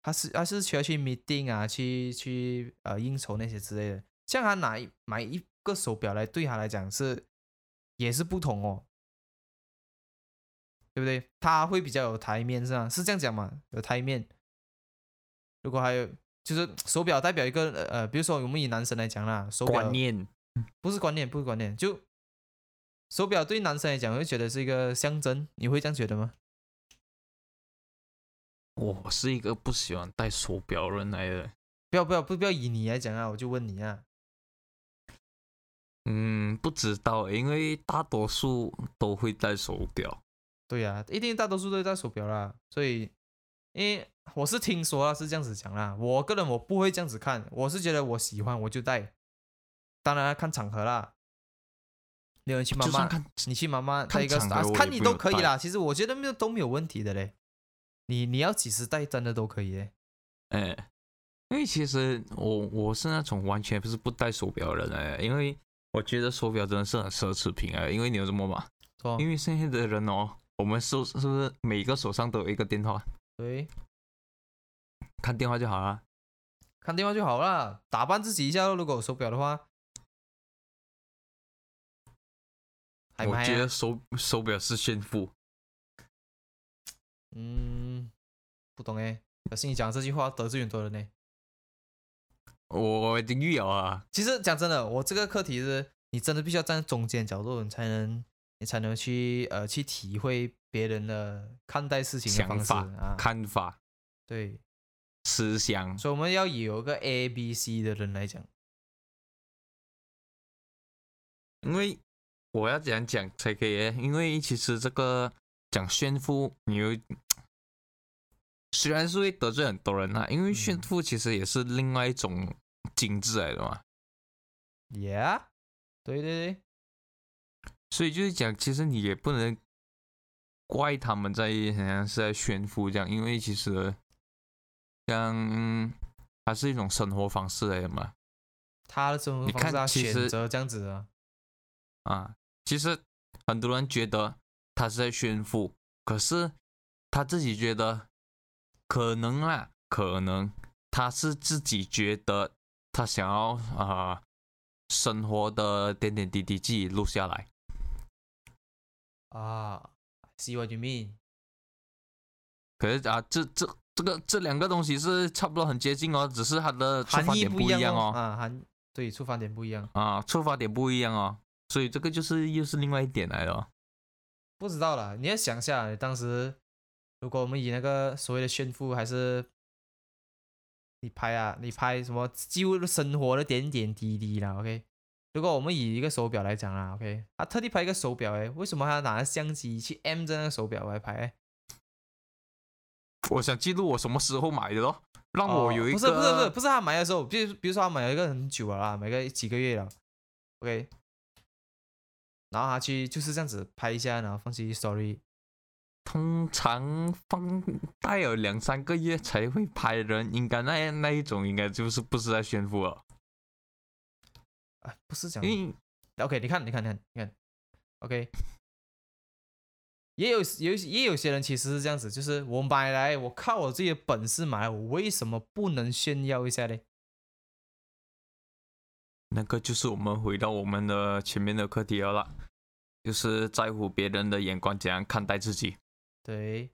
[0.08, 7.26] 他是他是需要去 meeting 啊，去去呃应酬那些之类的，像他拿买一个手表来对他来讲是
[7.98, 8.86] 也是不同哦，
[10.93, 11.30] 对不对？
[11.41, 12.88] 他会比较有台面是吧？
[12.88, 13.62] 是这样讲嘛？
[13.72, 14.26] 有台面。
[15.63, 16.08] 如果还有
[16.41, 20.26] 就是手表代表一个呃，比如说我们以男生来讲啦，手表观念，
[20.80, 22.00] 不是观念，不是观念，就
[23.10, 26.36] 手表对男生来讲会觉得是一个象征，你会这样觉得吗？
[28.78, 31.52] 我是一个不喜欢戴手表人来的。
[31.90, 34.04] 不要不要不不要以你来讲啊，我就问你啊，
[36.06, 40.22] 嗯，不知道，因为大多数都会戴手表。
[40.68, 43.10] 对呀、一定大多数都会戴手表啦，所以
[43.72, 49.13] 因为我是听说啊是这样子讲啦，我个人我不会这样子看，我是觉得我喜欢我就戴，
[50.04, 51.13] 当然要看场合啦。
[52.44, 53.10] 你有人去妈妈，
[53.46, 54.38] 你去妈妈看一个
[54.74, 55.58] 看你都可以啦。
[55.58, 57.37] 其实我觉得没有都没有问题的嘞。
[58.08, 59.91] 你你要几时戴真的都可以嘞。
[60.50, 60.89] 哎，
[61.50, 65.58] 因为其实我我是那种完全不是不戴手表的人哎，因为
[65.91, 68.67] 我觉得手表真的是很奢侈品哎，因为你有什么嘛？
[69.04, 73.02] 哦，因为现在的人哦，我们手是不是每个手上都有一个电话，
[73.36, 73.67] 对，
[75.22, 76.04] 看电话就好了。
[76.80, 78.76] 看电话就好了，打扮自己一下咯。
[78.76, 79.67] 如果有手表的话，
[83.17, 85.30] 我觉得手手表是炫富，
[87.36, 88.12] 嗯，
[88.76, 89.22] 不懂哎。
[89.50, 91.08] 可是你讲这句话得罪很多人呢。
[92.70, 94.06] 我已经遇了啊。
[94.12, 98.24] 其实讲真的，我这个课题是你真的必须要站在中间角度，你才能
[98.60, 103.16] 你才能去呃去体会别人的看待事情的方式想法啊。
[103.18, 103.80] 看法、
[104.26, 104.60] 对，
[105.24, 108.46] 思想，所以我们要以有个 A、B、C 的人来讲。
[111.62, 111.98] 因为
[112.52, 113.88] 我要怎样讲才可以？
[113.98, 115.34] 因为其实这个
[115.78, 116.98] 讲炫富，你又
[118.74, 122.56] 虽然是会得罪很多人啊，因为炫嗯富其实也是另外一种
[122.96, 123.82] 精致来的嘛。
[124.90, 125.44] Yeah，
[126.04, 126.62] 对对对，
[127.92, 129.56] 所以就是讲，其实你也不能
[130.66, 133.96] 怪他们在好像是在炫富这样，因为其实
[135.06, 135.94] 像
[136.44, 138.13] 它是一种生活方式来的嘛。
[138.88, 141.08] 他的生活方式他选择这样子啊，
[142.04, 142.36] 啊，
[142.66, 143.00] 其实
[143.46, 144.40] 很多人觉得
[144.78, 145.74] 他是在炫富，
[146.06, 146.52] 可是
[147.10, 148.08] 他自己觉得
[148.88, 150.52] 可能啦，可能
[150.92, 152.52] 他是自己觉得
[152.92, 154.22] 他想要啊、呃
[154.90, 157.48] 生活的点点滴滴自己录下来。
[159.30, 159.90] 啊
[160.38, 161.10] ，see what you mean？
[162.78, 168.12] 可是啊，这这这个这两个东西是差不多很接近哦，只是它的出发点不一样样哦。
[168.16, 168.62] 啊，含
[168.94, 171.38] 对出发点不一样，啊，出发点不一样哦，
[171.70, 173.68] 所以这个就是又是另外一点来的哦。
[174.58, 176.56] 不知道啦，你要想一下，当时
[177.22, 179.46] 如果我们以那个所谓的炫富，还是
[181.02, 184.84] 你拍啊，你拍什么记录生活的点点滴滴啦，OK。
[185.34, 191.34] 如果我们以一个手表来讲啦，OK，他特地拍一个手表，哎，为什么他要拿相机去 M 着那个手表来拍诶？
[193.30, 199.88] 我想记录我什么时候买的咯，让我有一个、哦不是不是不是不是他买的时候，比如比如说他买了一个很久了啦，买个几个月了
[200.62, 200.89] ，OK，
[202.49, 205.19] 然后他去就是这样子拍一下，然后放进 story，
[206.03, 207.62] 通常放
[207.99, 213.03] 大有两三个月才会拍的人，应该那那一种应该就是不是在炫富了，
[214.79, 215.75] 啊，不是讲因为
[216.23, 217.31] OK，你看，你看，你看，你看
[217.99, 218.29] ，OK，
[220.15, 226.87] 也有有也有些人其实是这样子，就是我买来，我靠我自己的本事买来，我为什么不能炫耀一下嘞？
[229.30, 232.36] 那个就是我们回到我们的前面的课题了啦，
[233.04, 235.78] 就是在乎别人的眼光怎样看待自己。
[236.24, 236.70] 对，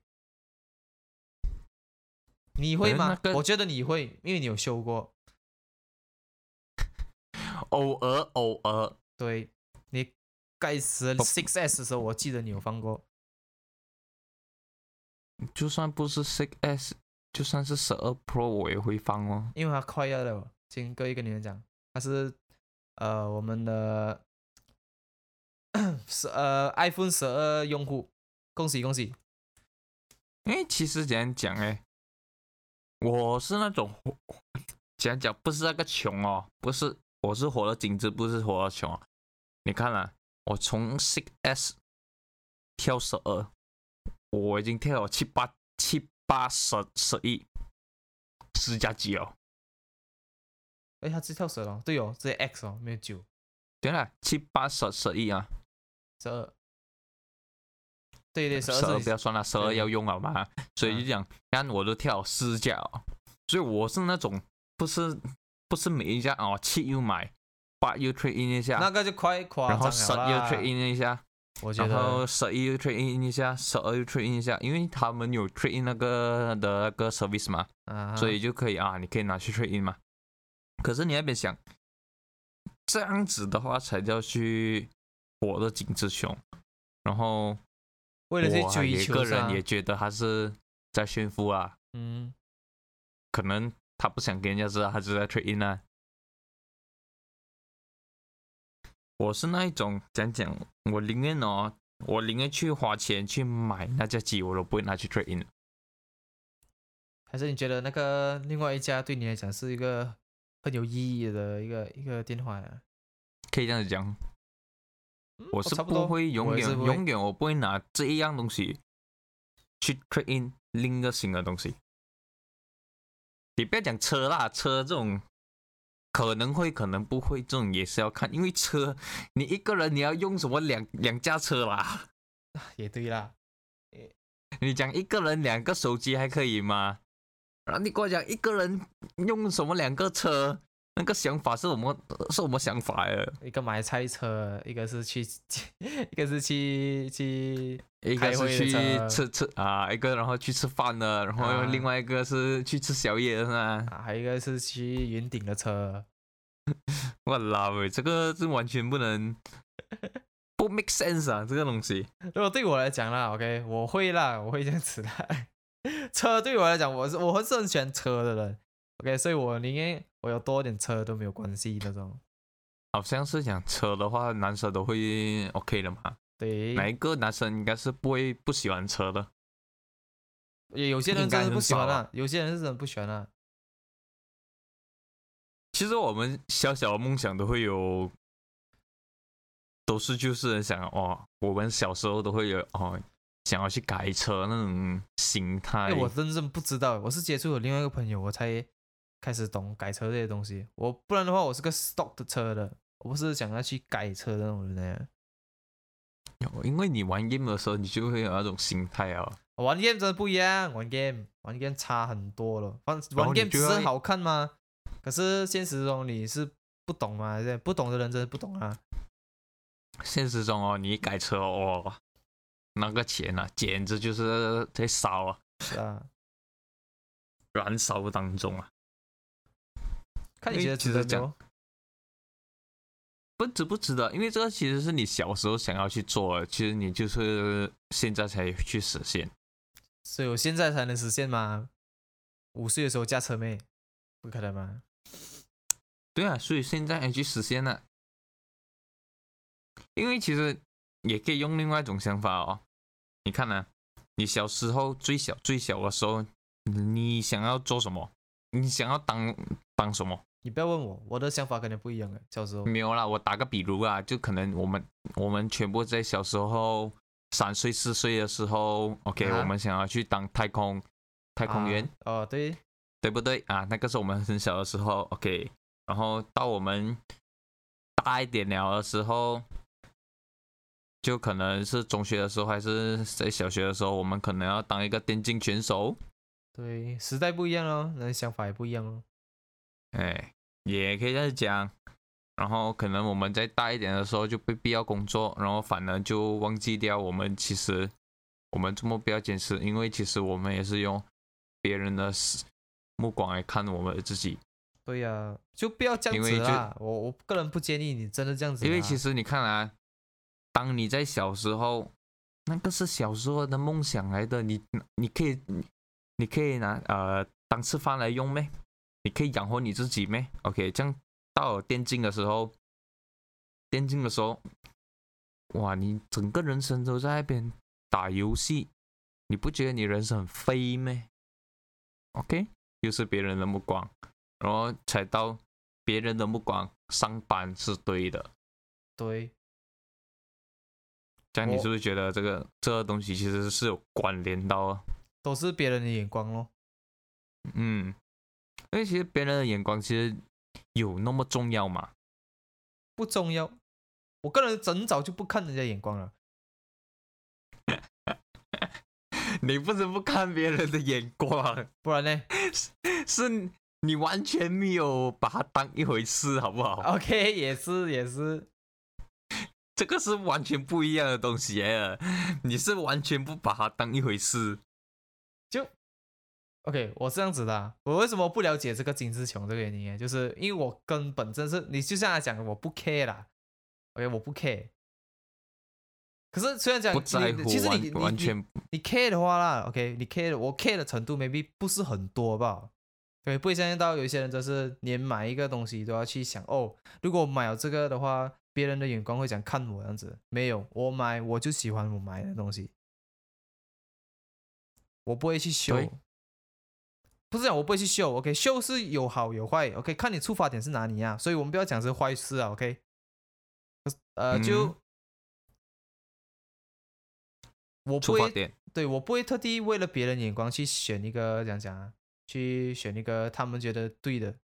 [2.54, 3.08] 你会吗？
[3.08, 5.12] 那个我觉得你会，因为你有修过。
[7.70, 9.48] 偶尔偶尔，对，
[9.90, 10.12] 你
[10.58, 13.04] 该死的 Six S 的时候，我记得你有放过。
[15.54, 16.96] 就算不是 Six S，
[17.32, 19.52] 就算是十二 Pro，我也会放哦。
[19.54, 21.62] 因为它快要了，先各位跟你们讲，
[21.92, 22.32] 它是
[22.96, 24.20] 呃我们的
[26.06, 28.08] 十呃 iPhone 十二用户，
[28.54, 29.14] 恭喜恭喜！
[30.44, 31.82] 哎其实怎样讲哎，
[33.00, 33.94] 我是那种
[34.98, 39.00] 怎样讲，不是那个穷哦，不是，我是活的精致，不是活的穷、哦。
[39.64, 41.76] 你看啊，我从 Six S
[42.76, 43.50] 跳十二，
[44.30, 47.46] 我已经跳了七八七八十十亿，
[48.60, 49.34] 十加几哦。
[51.04, 53.22] 哎，它是跳十了，对哦，直接 X 哦，没有九
[53.80, 55.46] 对了，七八十十一啊，
[56.22, 56.52] 十二。
[58.32, 63.04] 对对，十十二二不要算了，十二要用好嘛，所以啊就讲，看我都跳四架哦，
[63.46, 64.40] 所以我是那种
[64.76, 65.20] 不是
[65.68, 67.32] 不是每一架哦，七又买，
[67.78, 70.50] 八又 trade in 一下，那个就快夸然后十又啦。
[70.50, 71.22] trade in 一下，
[71.62, 79.94] 我觉然后十一又 trade in 一下，十二又 trade in 一下，因为他们有 trade in 那个的那个 service 嘛，啊，所以就可以啊，你可以拿去 trade in 嘛。
[80.84, 81.56] 可是你那边想，
[82.84, 84.90] 这样子的话才叫去
[85.40, 86.36] 活得精致熊，
[87.04, 87.56] 然后
[88.28, 90.52] 为了追求个人也觉得他是
[90.92, 92.34] 在炫富啊，嗯，
[93.32, 95.80] 可能他不想给人家知道他是在 trade in 啊。
[99.16, 100.54] 我是那一种讲讲，
[100.92, 101.74] 我宁愿哦，
[102.06, 105.46] 我宁愿去花钱去买那架机，我都不会拿去 trade in。
[107.24, 110.14] 还是你觉得那个另外一家对你来讲是一个
[110.64, 112.80] 很有意义的一个一个电话呀？
[113.50, 114.16] 可以这样子讲，
[115.36, 118.80] 嗯我是不会永远永远我不会拿这一样东西
[119.80, 121.76] 去 trade in 另一个新的东西。
[123.56, 125.20] 你不要讲车啦，车这种
[126.12, 128.96] 可能会可能不会，这种也是要看，因为车
[129.34, 132.08] 你一个人你要用什么两两架车啦？
[132.76, 133.34] 也对啦，
[134.62, 137.00] 你讲一个人两个手机还可以吗？
[137.66, 138.80] 然后你跟我讲一个人
[139.16, 140.60] 用什么两个车，
[140.96, 141.96] 那个想法是什么
[142.30, 143.26] 是什么想法呀？
[143.42, 145.22] 一个买菜车，一个是去，
[145.80, 153.86] 一个是去去一个是去吃吃啊，一个然后去吃饭的，然后啊另外一个是去吃宵夜的是吗？
[153.90, 156.04] 啊，还有一个是去云顶的车。
[157.24, 159.34] 我老喂，这个是完全不能
[160.56, 162.06] 不 make sense 啊，这个东西。
[162.34, 165.46] 如果对我来讲啦，OK，我会啦，我会这样子啦。
[166.12, 168.58] 车对我来讲，我是我是很喜欢车的人
[168.98, 172.18] ，OK，所以我宁愿我有多点车都没有关系那种。
[172.92, 176.16] 好像是讲车的话，男生都会 OK 的嘛。
[176.38, 179.28] 对，哪一个男生应该是不会不喜欢车的？
[180.74, 183.28] 也有些人真的不喜欢啊，有些人是真的不喜欢啊。
[185.72, 188.10] 其实我们小小的梦想都会有，
[189.84, 193.00] 都是就是想哦，我们小时候都会有哦，
[193.44, 195.86] 想要去改车那种心态。
[195.86, 198.64] 哎，我真正不知道，我是接触了另外一个朋友，我才
[199.20, 200.66] 开始懂改车这些东西。
[200.76, 205.08] 我不然的话，我是个 stock 的车的，我不是想要去改车的那种人呢。
[206.62, 209.38] 因为你玩 game 的时候，你就会有那种心态啊。
[209.56, 212.78] 玩 game 真的不一样，玩 game 玩 game 差很多了。
[212.84, 214.50] 玩玩你 game 只是好看吗？
[215.00, 216.50] 可是现实中你是
[216.84, 217.40] 不懂嘛？
[217.40, 218.78] 对不懂的人真的不懂啊。
[220.02, 221.94] 现实中哦，你一改车哦，
[222.74, 226.06] 那个钱啊，简直就是在烧啊，是啊，
[227.52, 228.70] 燃烧当中啊。
[230.40, 231.32] 看你觉得值得没有？
[233.36, 234.12] 不值不值得？
[234.12, 239.30] 因为这个其实是你小时候想要去做的，其实你就是现在才去实现。
[240.04, 241.68] 所以我现在才能实现吗？
[242.52, 243.58] 五岁的时候驾车妹，
[244.20, 244.82] 不可能吗？
[246.12, 247.82] 对啊，所以现在才去实现了。
[249.94, 250.60] 因为其实
[251.04, 252.60] 也可以用另外一种想法哦。
[253.24, 253.66] 你看呢、
[254.16, 256.24] 你小时候最小最小的时候，
[256.64, 258.10] 你想要做什么？
[258.50, 259.34] 你想要当
[259.74, 260.20] 当什么？
[260.42, 262.20] 你不要问我，我的想法可能不一样的。
[262.30, 264.84] 小时候，没有啦，我打个比如啊，就可能我们
[265.14, 266.92] 我们全部在小时候
[267.30, 270.82] 三岁四岁的时候，OK，、啊我们想要去当太空
[271.34, 272.54] 太空员，啊哦，对，
[273.00, 273.66] 对不对啊？
[273.70, 275.50] 那个是我们很小的时候，OK，
[275.86, 276.96] 然后到我们
[277.96, 279.42] 大一点了的时候，
[281.04, 285.94] 就可能是中学的时候，还是在小学的时候，我们可能要当一个电竞选手，
[286.54, 289.02] 对，时代不一样哦，人想法也不一样哦。
[289.90, 290.32] 哎，
[290.62, 291.70] 也可以这样讲。
[292.36, 297.88] 然后可能我们在大一点的时候就被必要工作，然后反而就忘记掉我们其实
[298.50, 301.00] 我们这么不要坚持，因为其实我们也是用
[301.60, 302.44] 别人的视
[302.96, 304.38] 目光来看我们自己。
[304.84, 306.74] 对呀、就不要这样因为就子啦。
[306.80, 309.70] 我我个人不建议你真的这样子，因为其实你看啊，
[310.54, 311.90] 当你在小时候，
[312.46, 315.38] 那个是小时候的梦想来的，你你可以
[316.16, 318.48] 你可以拿呃当吃饭来用咩？
[319.02, 320.94] 你可以养活你自己咩？OK，这样
[321.34, 322.50] 到了电竞的时候，
[323.68, 324.40] 电竞的时候，
[325.54, 327.52] 哇，你整个人生都在那边
[327.90, 328.68] 打游戏，
[329.26, 331.08] 你不觉得你人生很废咩
[332.12, 332.46] ？OK，
[332.80, 333.90] 又是别人的目光，
[334.38, 335.36] 然后才到
[335.84, 338.30] 别人的目光上班是对的。
[338.96, 339.30] 对，
[341.34, 344.80] 这样你是不是觉得这个这个东西其实是有关联到的？
[345.20, 346.48] 都是别人的眼光咯。
[347.54, 347.92] 嗯，
[348.70, 350.14] 因为其实别人的眼光其实
[350.74, 351.90] 有那么重要吗？
[352.94, 353.50] 不重要。
[354.22, 356.12] 我个人很早就不看人家眼光了。
[359.42, 362.22] 你不是不看别人的眼光，不然呢
[363.06, 368.46] 是你完全没有把它当一回事，好不好？？OK，也是也是，
[369.74, 371.98] 这个是完全不一样的东西耶，
[372.44, 374.58] 你是完全不把它当一回事。
[375.50, 375.66] 就
[376.62, 379.98] OK，我是这样子的啊、我为什么不了解这个金志琼这个原因？
[379.98, 383.26] 就是因为我根本真是，你就像他讲的，我不 care 啦。
[383.94, 384.68] OK，我不 care。
[386.30, 392.70] 可是虽然讲不在你乎，其实你你你完完全你 care 的话啦，OK，你 care 我 care 的程度 maybe 不是很多，好不好？
[393.24, 400.18] 对，不会相信到有一些人就是连买一个东西都要去想哦，如果我买了这个的话，别人的眼光会想看我这样子？
[400.30, 402.70] 没有，我买我就喜欢我买的东西，
[405.04, 405.76] 我不会去修。
[407.28, 412.80] 不是讲我不会去秀，OK，秀是有好有坏，OK，看你出发点是哪里啊，所以我们不要讲是坏事啊，OK，
[414.14, 414.74] 呃，就、嗯
[417.86, 421.92] 我不会对我不会特地为了别人眼光去选一个怎样讲啊，
[422.26, 424.38] 去选一个他们觉得对的，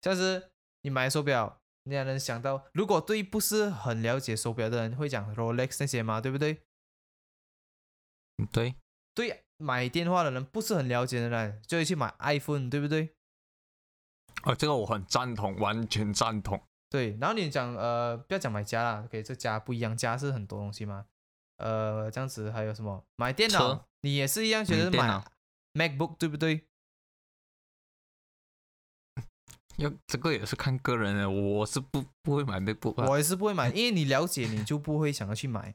[0.00, 0.50] 像是
[0.80, 6.62] 你买手表，你还能想到，如果对不是很了解手表的人会讲 Rolex 那些吗，对不对？
[8.36, 8.74] 嗯对，
[9.14, 13.14] 对买电话的人不是很了解的人，就会去买 iPhone，对不对？
[14.44, 16.62] 哦，这个我很赞同，完全赞同。
[16.90, 21.06] 对，然后你讲呃，不要讲买家啦，OK，这家不一样，家是很多东西嘛，
[21.56, 25.24] 呃，这样子还有什么买电脑，你也是一样觉得是买
[25.74, 26.66] MacBook 对不对？
[29.78, 35.74] 要这个也是看个人的，我是不不会买 MacBook 啊我也是不会买，因为你了解你就不会想要去买。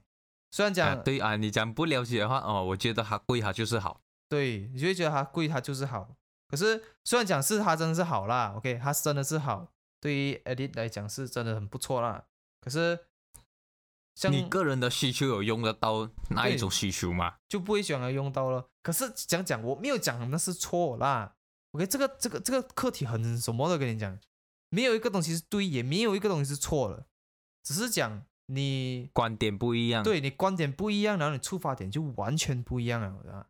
[0.51, 4.01] 虽然啊讲、对啊，你讲不了解的话，哦，我觉得它贵，它就是好。
[4.30, 6.16] 对，你就会觉得它贵，它就是好。
[6.47, 12.26] 可是虽然讲是它真的是好啦，OK，它真的是好，对于 Edit 来讲是真的很不错啦。
[12.62, 12.99] 可是
[14.16, 17.36] 像你个人的需求有用得到那一对种需求吗？
[17.47, 18.68] 就不会想要用到了。
[18.84, 21.36] 可是讲讲我没有讲那是错啦
[21.74, 24.18] ，OK，这个这个这个课题很什么的跟你讲，
[24.70, 27.06] 没有一个东西是对，也没有一个东西是错的，
[27.62, 30.04] 只是讲你观点不一样。
[30.04, 33.48] 对你观点不一样，然后你出发点就完全不一样了啊。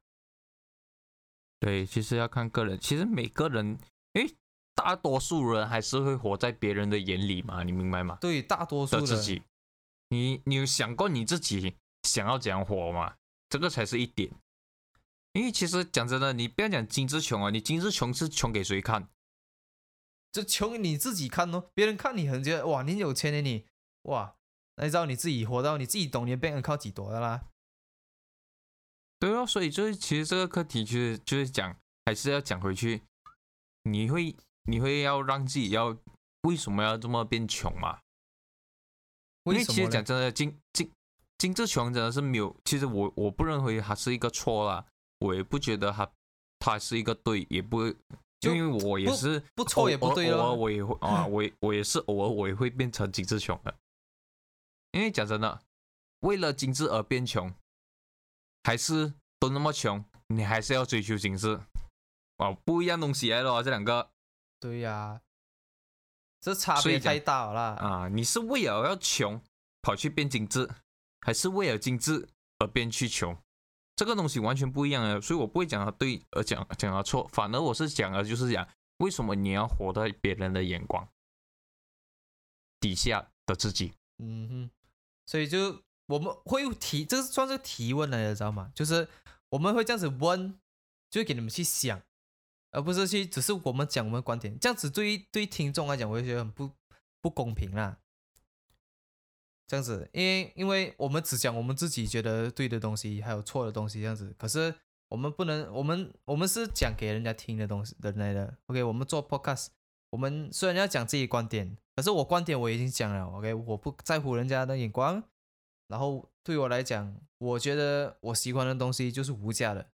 [1.60, 2.78] 对，其实要看个人。
[2.78, 3.80] 其实每个人，
[4.14, 4.36] 诶，
[4.76, 8.18] 大多数人还是会活在别人的眼里嘛，你明白吗？
[8.20, 9.42] 对大多数自己，
[10.10, 13.16] 你你有想过你自己想要怎样活吗？
[13.48, 14.30] 这个才是一点。
[15.34, 19.10] 因为其实讲真的，你不要讲精致穷啊，你精致穷是穷给谁看？
[20.32, 23.66] 这穷你自己看哦，别人看你很觉得哇，你有钱的你
[24.04, 24.36] 哇，
[24.76, 27.46] 那你知道你自己活到你自己懂你的 bank account 几多的啦。
[29.20, 31.76] 对哦，所以就是其实这个课题就是就是讲，
[32.06, 33.04] 还是要讲回去，
[33.84, 35.98] 你会你会要让自己要
[36.42, 38.00] 为什么要这么变穷嘛？
[39.46, 39.90] 因为其实？
[39.90, 40.92] 讲真的，精精
[41.38, 44.86] 精致穷真的是没有，其实我我不认为它是一个错啦，
[45.24, 46.12] 我也不觉得他
[46.60, 47.90] 他是一个对，也不
[48.40, 53.74] 就因为我也是不错也不对偶尔偶尔我也会 啊，我我也是偶尔我也会变成精致穷的，
[54.92, 55.62] 因为讲真的，
[56.20, 57.54] 为了精致而变穷，
[58.64, 61.58] 还是都那么穷，你还是要追求精致，
[62.38, 64.12] 哦，不一样东西来了这两个
[64.60, 65.22] 对呀、
[66.42, 67.62] 这差别太大了啦。
[67.76, 69.42] 啊，你是为了要穷
[69.82, 70.70] 跑去变精致，
[71.22, 72.28] 还是为了精致
[72.60, 73.38] 而变去穷？
[73.96, 78.68] 这个东西完全不一样啊，所以我不会讲它对，而讲讲它错，反而我是讲的就是讲
[78.98, 81.08] 为什么你要活在别人的眼光
[82.80, 83.94] 底下的自己。
[84.18, 84.70] 嗯哼，
[85.26, 88.72] 所以就我们会提，这个算是提问来的，知道吗？
[88.74, 89.08] 就是
[89.50, 90.60] 我们会这样子问，
[91.10, 92.02] 就给你们去想，
[92.72, 96.72] 而不是去只是我们讲我们的观点，这样子对于对于听众来讲，我就觉得很不
[97.22, 97.98] 不公平啦。
[99.66, 104.36] 这样子，因为因为我们只讲我们自己觉得对的东西，还有错的东西，这样子。
[104.38, 104.74] 可是
[105.10, 108.58] 我们不能，我们我们是讲给人家听的东西的来的。
[108.68, 109.68] OK，我们做 podcast，
[110.12, 113.26] 我们虽然要讲自己观点，可是我观点我已经讲了。
[113.38, 115.24] OK，我不在乎人家的眼光。
[115.88, 119.90] 然后对我来讲，我觉得我喜欢的东西就是无价的。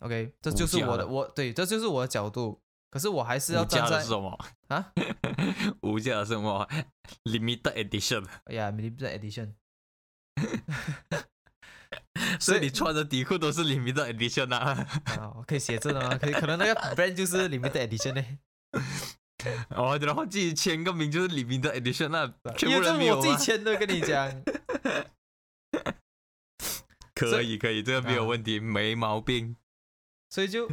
[0.00, 2.60] OK，这就是我的，的我对，这就是我的角度。
[2.94, 4.38] 可是我还是要站在什么？
[4.68, 4.92] 啊，
[5.82, 6.64] 无价什么
[7.24, 8.24] ？Limited edition。
[8.44, 9.54] 哎呀 l i m i t edition。
[12.38, 14.86] 所以你穿的底裤都是 limited edition 啊？
[15.18, 16.16] 啊，可以写字的吗？
[16.16, 18.24] 可以，可能那个 brand 就是 limited edition 呢。
[19.74, 23.38] 哦，然后自己签个名就是 limited edition 那，全因为这部人没有是我自己吗？
[23.58, 24.30] 签的，跟你讲。
[27.12, 29.56] 可以可以，这个没有啊问题，没毛病。
[30.30, 30.70] 所以就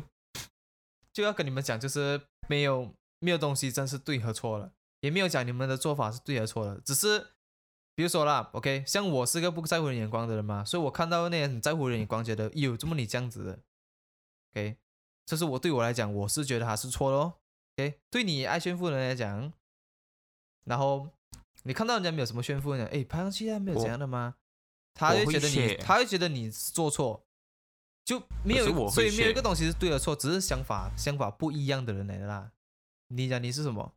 [1.13, 7.27] 就要跟你们讲，就是没有没有东西真是对和错了，也没有讲你们的做法是对和错的，只是
[7.95, 13.59] 比如说啦，OK，像我是个不在乎人眼光的人嘛，所以我看到那些很在乎人眼光，觉得哟，怎么你这样子的
[14.51, 14.77] ？OK，
[15.25, 17.33] 这是我对我来讲，我是觉得他是错的哦。
[17.77, 19.51] OK，对你爱炫富的人来讲，
[20.65, 21.09] 然后
[21.63, 24.35] 你看到人家没有什么炫富呢，哎，拍上去啊，没有怎样的吗？
[24.93, 27.25] 他会觉得你，他会觉得你做错，
[28.11, 32.51] 就没有所以没有一个东西是对的错，只是想法想法不一样的人来的啦。
[33.07, 33.93] 你讲你是什么？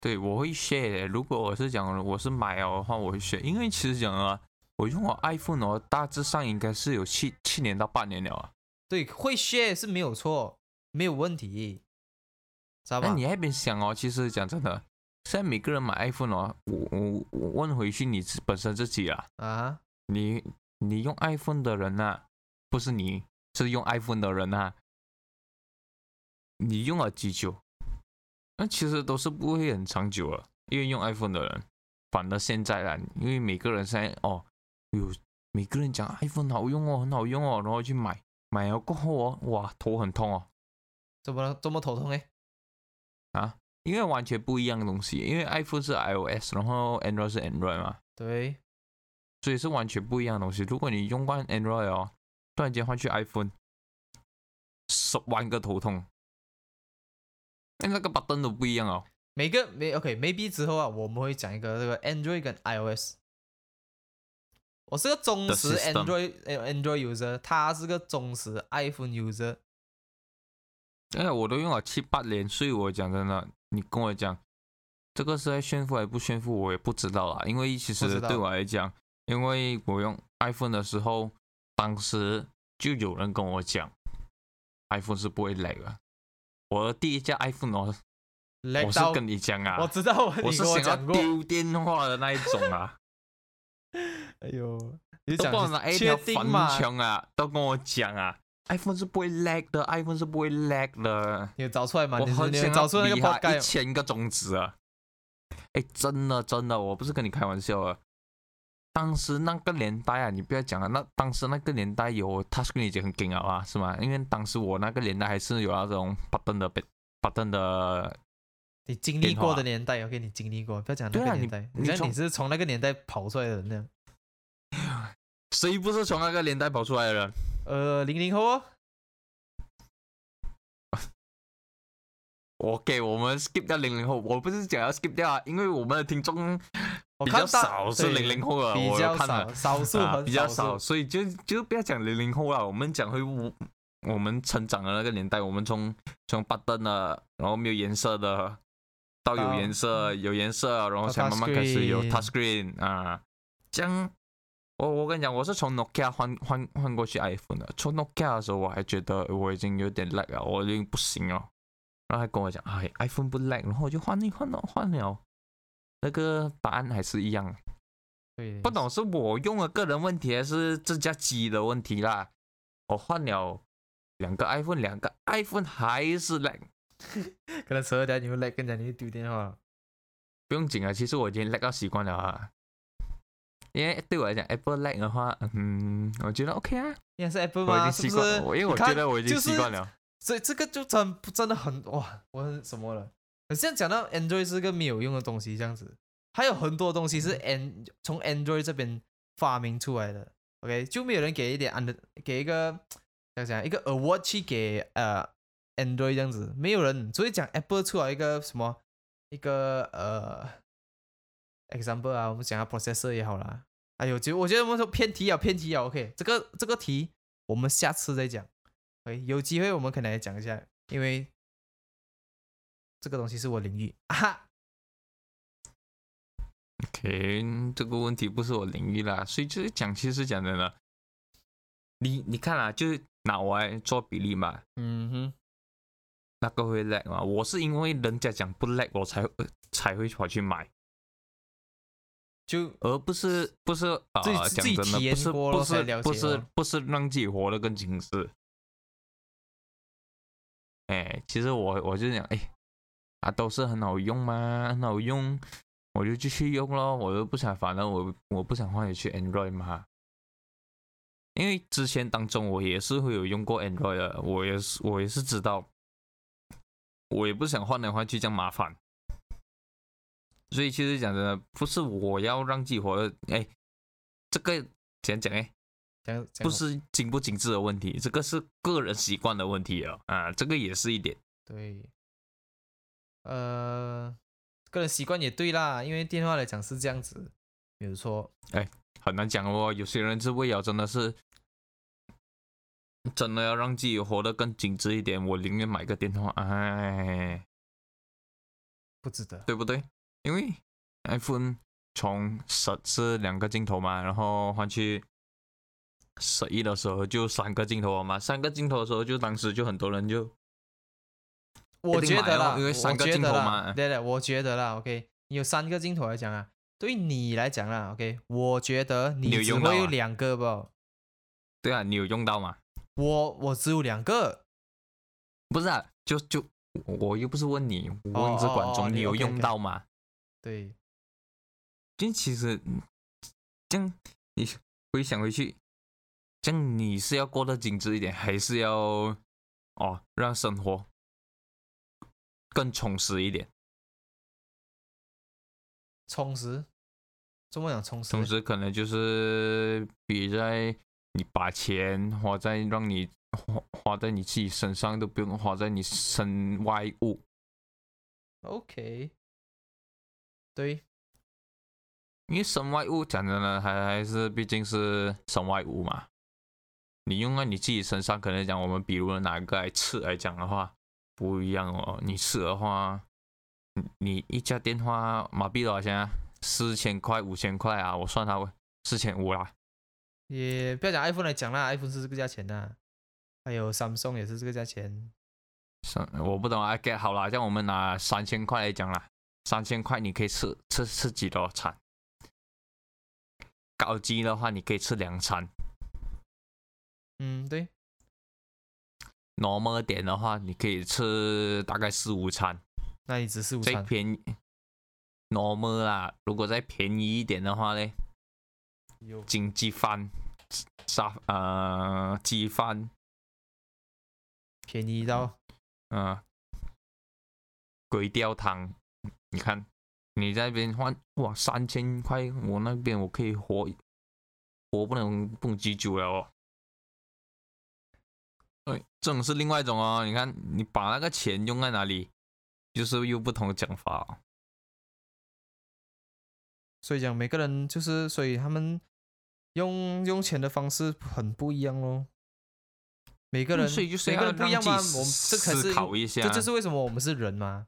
[0.00, 1.06] 对，我会 share 的。
[1.06, 4.40] 如果我是讲我是买了的话，我会 share，因为其实讲啊，
[4.78, 8.50] 我用我 iPhone 哦，大致上应该是有七七年到八年了啊。
[8.88, 10.58] 对，会 share 是没有错，
[10.90, 11.82] 没有问题，
[12.82, 13.06] 知道吧？
[13.06, 14.84] 那你那边想哦，其实讲真的，
[15.30, 20.42] 现在每个人买 iPhone 哦，我我我问回去你自本身自己啊，啊，你
[20.80, 22.24] 你用 iPhone 的人呐、
[22.74, 23.22] 不是你，
[23.54, 24.74] 是用 iPhone 的人啊、
[26.56, 27.56] 你用了几久？
[28.56, 31.62] 那其实都是不会很长久了，因为用 iPhone 的人，
[32.10, 34.44] 反而现在啊，因为每个人现在哦，
[34.90, 35.08] 有
[35.52, 38.20] 每个人讲 iPhone 好用哦，很好用哦，然后去买，
[38.50, 40.48] 买了过后哦，哇，头很痛哦，
[41.22, 42.28] 怎么了这么头痛哎？
[43.34, 48.56] 啊，因为完全不一样的东西，因为 iPhone 是 iOS，然后 Android 是 Android 嘛，对，
[49.42, 50.64] 所以是完全不一样的东西。
[50.64, 52.10] 如果你用惯 Android 哦，
[52.54, 53.50] 突然间换去 iPhone，
[54.88, 56.04] 十万个头痛，
[57.78, 59.04] 哎那个 button 都不一样哦。
[59.34, 63.16] 每个没 OK，maybe 之后啊，我们会讲一个这个 Android 跟 iOS。
[64.86, 69.56] 我是个忠实 Android 呃 Android user，他是个忠实 iPhone user。
[71.18, 74.36] 哎，我都用了七八年，所以我讲真的，你跟我讲
[75.14, 77.44] 这个是在炫富还不炫富，我也不知道啦。
[77.46, 78.92] 因为其实对我来讲，
[79.24, 81.30] 因为我用 iPhone 的时候，
[81.76, 82.46] 当时
[82.78, 83.90] 就有人跟我讲
[84.90, 85.98] ，iPhone 是不会 lag 的。
[86.70, 87.94] 我的第一架 iPhone 哦，
[88.84, 90.96] 我是跟你讲啊，我知道，我你是想要。
[91.12, 92.96] 丢电话的那一种啊，
[94.40, 96.78] 哎呦，你讲跟我拿一确条粉定嘛？
[96.78, 101.48] 墙啊，都跟我讲啊，iPhone 是不会 lag 的，iPhone 是不会 lag 的。
[101.56, 102.18] 你有找出来吗？
[102.20, 104.74] 我很想要找出那个比他 bug 盖一千个种子啊！
[105.74, 107.98] 哎，真的真的，我不是跟你开玩笑啊。
[108.94, 113.98] 当时那个年代啊，你不要讲了，那当时那个年代有 touchscreen 已经很劲了啊，是吗？
[114.00, 116.70] 因为当时我那个年代还是有那种 button 的
[117.20, 118.16] button 的，
[118.86, 123.88] 你经历过的年代，OK，你经历过，不要讲那个年代，你从像你是从那个年代跑出来的人那样。
[125.50, 127.32] 谁不是从那个年代跑出来的人？
[127.66, 128.62] 呃，零零后哦，
[132.58, 136.60] 我给我们 skip 掉零零后，我不是讲要 skip 掉啊，因为我们的听众
[137.24, 143.52] 比较少是对零零后的，比较少，少数啊很比较少，所以就就不要讲零零后了，我们讲回我
[144.08, 145.94] 我们成长的那个年代，我们从
[146.28, 148.56] 从 button 的，然后没有颜色的，
[149.22, 153.20] 到有颜色，有颜色，然后才慢慢开始有 touch screen 啊，
[153.70, 154.10] 这样。
[154.78, 157.68] 我我跟你讲，我是从 Nokia 换换换过去 iPhone 的。
[157.76, 161.34] 从 Nokia 的时候，我还觉得我已经有点 lag 了，我已经不行了。
[162.08, 165.16] 然后还跟我讲，哎，iPhone 不 lag，然后我就换一换了，换了，
[166.04, 167.56] 那个答案还是一样。
[168.36, 172.28] 对，不懂是我用的个人问题，还是这家机的问题啦？
[172.88, 173.62] 我换了
[174.18, 176.60] 两个 iPhone，两个 iPhone 还是 lag，
[177.66, 179.58] 可能十二点你会来跟着你会丢电话了。
[180.46, 180.92] 不用紧啊。
[180.92, 182.50] 其实我已经 lag 到习惯了啊。
[183.72, 187.90] 因为对我来讲，Apple lag 的话，嗯，我觉得 OK 啊，应该是 Apple 我已？
[187.90, 189.96] 经习惯因为我觉得我已经习惯了。
[190.20, 193.10] 所以这个就真真的很哇，我很什么了？
[193.48, 195.96] 可是讲到 Android 是个没有用的东西，这样子，
[196.32, 199.02] 还有很多东西是 An 从 Android 这边
[199.36, 200.32] 发明出来的。
[200.60, 202.72] OK，就没有人给一点 and 给一个
[203.34, 205.28] 怎样讲一个 award 去给呃
[205.76, 208.80] Android 这样子，没有人，所以讲 Apple 出来一个什么
[209.28, 210.48] 一个呃
[211.76, 213.64] example 啊，我们讲下 processor 也好啦。
[213.98, 215.82] 哎呦，就我觉得我们说偏题啊，偏题啊。
[215.84, 217.10] OK，这个这个题
[217.46, 218.46] 我们下次再讲。
[219.04, 221.26] OK，有机会我们可能来讲一下，因为
[223.04, 224.48] 这个东西是我领域啊哈。
[226.86, 227.44] OK，
[227.76, 230.74] 这个问题不是我领域啦，所以就是讲，其实讲真的，
[231.98, 235.34] 你你看啊，就是拿我来做比例嘛，嗯哼，
[236.40, 240.66] 那个会 lag 嘛，我是因为人家讲不 lag，我才呃才会跑去买。
[242.46, 248.30] 就而不是不是啊，自己讲真的，自己体验不是不是不是不是让自己活得更精致。
[250.86, 252.53] 哎，其实我我就想，哎，
[253.24, 255.40] 啊都是很好用嘛，很好用，
[255.94, 256.94] 我就继续用咯。
[256.94, 259.86] 我又不想，反正我我不想换回去 Android 嘛。
[261.32, 265.66] 因为之前当中我也是会有用过 Android 的，我也是我也是知道，
[267.08, 268.76] 我也不想换来换去这样麻烦。
[270.50, 273.48] 所以其实讲真的，不是我要让自己活得，哎，
[274.30, 274.60] 这个
[275.00, 275.50] 怎样讲哎，
[276.04, 281.16] 讲讲不是精不精致的问题，这个是个人习惯的问题啊啊，这个也是一点。
[281.46, 281.82] 对，
[283.24, 284.16] 呃，
[284.70, 287.30] 个人习惯也对啦，因为电话来讲是这样子，
[287.78, 288.30] 没有错。
[289.00, 291.14] 很难讲哦，有些人是为了真的是
[293.14, 297.44] 真的要让自己活得更精致一点，我宁愿买个电话，哎，
[299.02, 299.38] 不值得。
[299.40, 299.82] 对不对？
[300.22, 300.54] 因为
[301.04, 301.56] iPhone
[301.94, 305.04] 从十是两个镜头嘛，然后换去
[306.18, 310.30] 十一的时候就三个镜头了嘛，三个镜头的时候就当时就很多人就
[311.84, 313.72] 我觉得啦，哦因为三个镜头嘛。
[313.72, 320.70] 对对，我觉得啦，OK，你有三个镜头来讲啊，对你来讲啦，OK，我觉得你只用到啊会有两个吧，
[321.60, 322.58] 对啊，你有用到吗？
[322.94, 324.44] 我我只有两个，
[325.48, 326.46] 不是啊，就就
[326.86, 329.84] 我我又不是问你，我问是哦哦哦观众，你你有用到吗？
[330.40, 330.72] 对，
[331.96, 332.80] 就其实嗯
[333.68, 333.92] 这样
[334.34, 334.48] 你
[334.92, 335.56] 回想回去，
[336.40, 339.16] 这样你是要过得精致一点，还是要
[339.74, 340.86] 哦让生活
[342.54, 343.46] 更充实一点？
[346.06, 346.64] 充实，
[347.50, 348.10] 怎么讲充实？
[348.10, 350.74] 充实可能就是比在
[351.12, 357.20] 你把钱花在让你花花在你自己身上，都不用花在你身外物。
[358.42, 359.10] OK，
[360.54, 360.84] 对，
[362.26, 366.08] 因为身外物讲真的，还还是毕竟是身外物嘛。
[367.04, 370.73] 你用在你自己身上，可能讲我们比如拿一个来吃来讲的话，
[371.14, 371.98] 不一样哦。
[372.02, 373.00] 你吃的话，
[373.74, 376.08] 你你一家电话马币多少钱啊？
[376.42, 377.96] 四千块、五千块啊？
[377.96, 378.52] 我算它
[378.84, 379.52] 四千五啦。
[380.28, 382.76] 也不要讲 iPhone 来讲啦，iPhone 是这个价钱的，
[383.44, 385.12] 还有 Samsung 也是这个价钱。
[385.82, 389.08] 三我不懂啊，get 好啦，像我们拿三千块来讲啦，
[389.44, 391.76] 三千块你可以吃吃吃几多餐？
[393.76, 395.46] 高级的话，你可以吃两餐。
[397.18, 397.68] 嗯，对，
[399.36, 402.60] normal 点的话，你可以吃大概四五餐，
[403.06, 404.22] 那你只是五餐，再便宜
[405.30, 406.14] normal 啦。
[406.24, 407.92] 如果再便宜一点的话呢，
[409.00, 409.22] 有。
[409.24, 410.08] 经济饭、
[410.86, 412.88] 沙呃鸡饭，
[414.66, 415.36] 便宜到？
[415.88, 416.20] 嗯、
[417.88, 418.74] 鬼吊汤，
[419.30, 419.64] 你看
[420.14, 423.68] 你在那边换哇三千块，我那边我可以活
[424.70, 426.30] 活不能不能几久了哦。
[428.64, 430.04] 哎，这种是另外一种哦。
[430.04, 432.10] 你看，你把那个钱用在哪里，
[432.72, 434.18] 就是又不同的讲法、哦。
[436.82, 438.80] 所以讲每个人就是，所以他们
[439.54, 442.06] 用用钱的方式很不一样咯。
[443.30, 444.72] 每个人，嗯所以就是每个人不一样嘛。
[444.72, 447.66] 让自己我们这可是思考一下这就是为什么我们是人吗。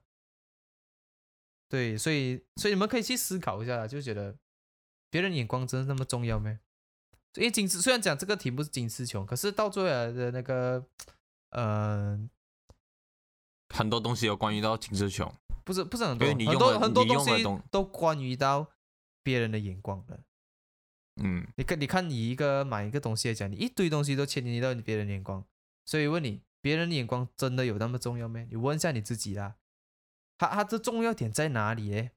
[1.68, 4.36] 对，所以所以你们可以去思考一下，就觉得
[5.10, 6.58] 别人眼光真的那么重要没？
[7.40, 10.84] 因为金丝虽然讲这个题目是金丝穷，可是到最后来的那个，
[11.50, 12.18] 呃，
[13.74, 15.32] 很多东西有关于到金丝穷，
[15.64, 18.68] 不是不是很多，你很多很多东西都关于到
[19.22, 20.20] 别人的眼光的。
[21.16, 25.44] 嗯，你看，你看，你一个买一个东西来讲，你一堆东西都牵连到你别人的眼光，
[25.84, 28.44] 所以问你，别人的眼光真的有那么重要吗？
[28.50, 29.56] 你问一下你自己啦，
[30.36, 32.10] 他他的重要点在哪里诶？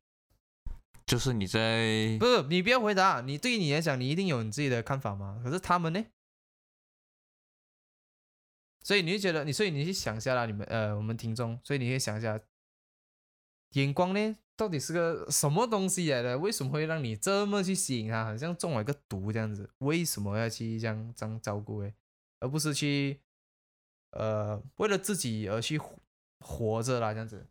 [1.10, 5.42] 就是你在不是，你不要回答，你对于你来讲，你一定有你自己的看法嘛？
[5.44, 6.06] 可是他们呢？
[8.84, 12.40] 所以你就觉得你，所以你去想一下啦，你们呃，我们听众，所以你可以想一下，
[13.72, 16.38] 眼光呢到底是个什么东西来的？
[16.38, 18.26] 为什么会让你这么去吸引他？
[18.26, 21.92] 好像中了一个毒这样子，为什么要去这样这样照顾诶？
[22.40, 23.20] 而不是去
[24.12, 25.98] 呃为了自己而去活
[26.40, 27.48] 活着啦这样子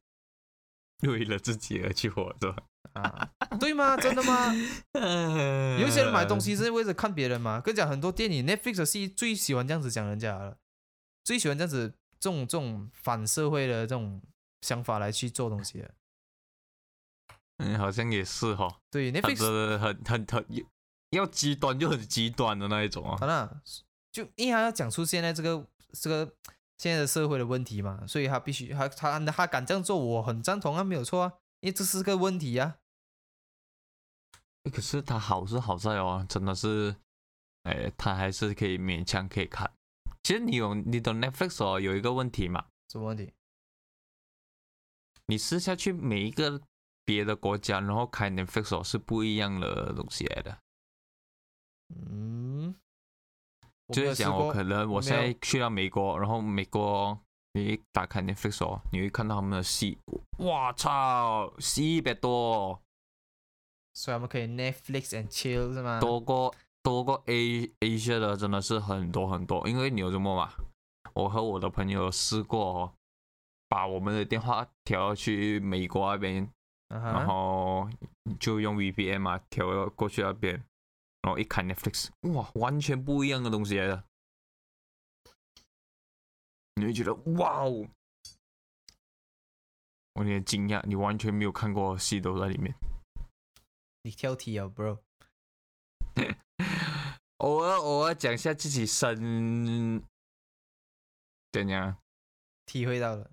[1.01, 2.68] 为了自己而去活着。
[2.95, 3.31] 啊？
[3.61, 3.97] 对吗？
[3.97, 4.53] 真的吗？
[5.81, 7.61] 有一些人买东呃西是为了看别人嘛。
[7.61, 10.57] 跟你讲，很多电影 Netflix 的戏最喜欢这样子讲人家了，
[11.25, 14.21] 最喜欢这样子这种这种反社会的这种
[14.63, 15.91] 想法来去做东西的。
[17.59, 20.47] 嗯，好像也是哈，对他 Netflix 的很很很
[21.11, 23.27] 要极端就很极端的那一种啊好。
[23.27, 23.61] 了，
[24.13, 26.35] 就因为他要讲出现在这个这个
[26.77, 32.79] 现在的社会的问题嘛，所以他必须他他他敢这样做，我很赞同啊，没有错啊，因为这是个问题呀、
[34.63, 36.95] 诶可是它好是好在哦，真的是，
[37.63, 39.73] 哎，它还是可以勉强可以看。
[40.23, 43.33] 其实你有你的 Netflix 哦，有一个问题嘛，什么问题？
[45.27, 46.61] 你试下去每一个
[47.05, 50.59] 别的国家，然后开 Netflix 哦是不一样的东西来的。
[51.89, 52.75] 嗯，
[53.89, 57.19] 就是讲，我可能我现在去到美国，然后美国
[57.59, 59.99] 你一打开 Netflix 哦，你会看到他们的戏，
[60.39, 62.81] 哇操，戏一百多哦，
[63.95, 66.01] 所以他们可以 Netflix and chill 是吗？
[66.01, 70.53] 多过多过 A Asia 的真的是很多很多，因为你有什么嘛？
[71.15, 72.93] 我和我的朋友试过哦，
[73.69, 76.49] 把我们的电话调去美国那边，
[76.89, 77.89] 啊然，后
[78.39, 80.55] 就用 VPN 嘛调过去那边，
[81.23, 84.05] 然后一看 Netflix，哇，完全不一样的东西来的，
[86.79, 87.89] 你会觉得哇哦，
[90.15, 92.75] 我有点惊讶，你完全没有看过的戏都在里面。
[94.03, 95.01] 你挑剔啊，bro。
[97.39, 100.03] 偶尔偶尔讲一下自己身
[101.53, 101.99] 怎样？
[102.67, 103.31] 体会到了，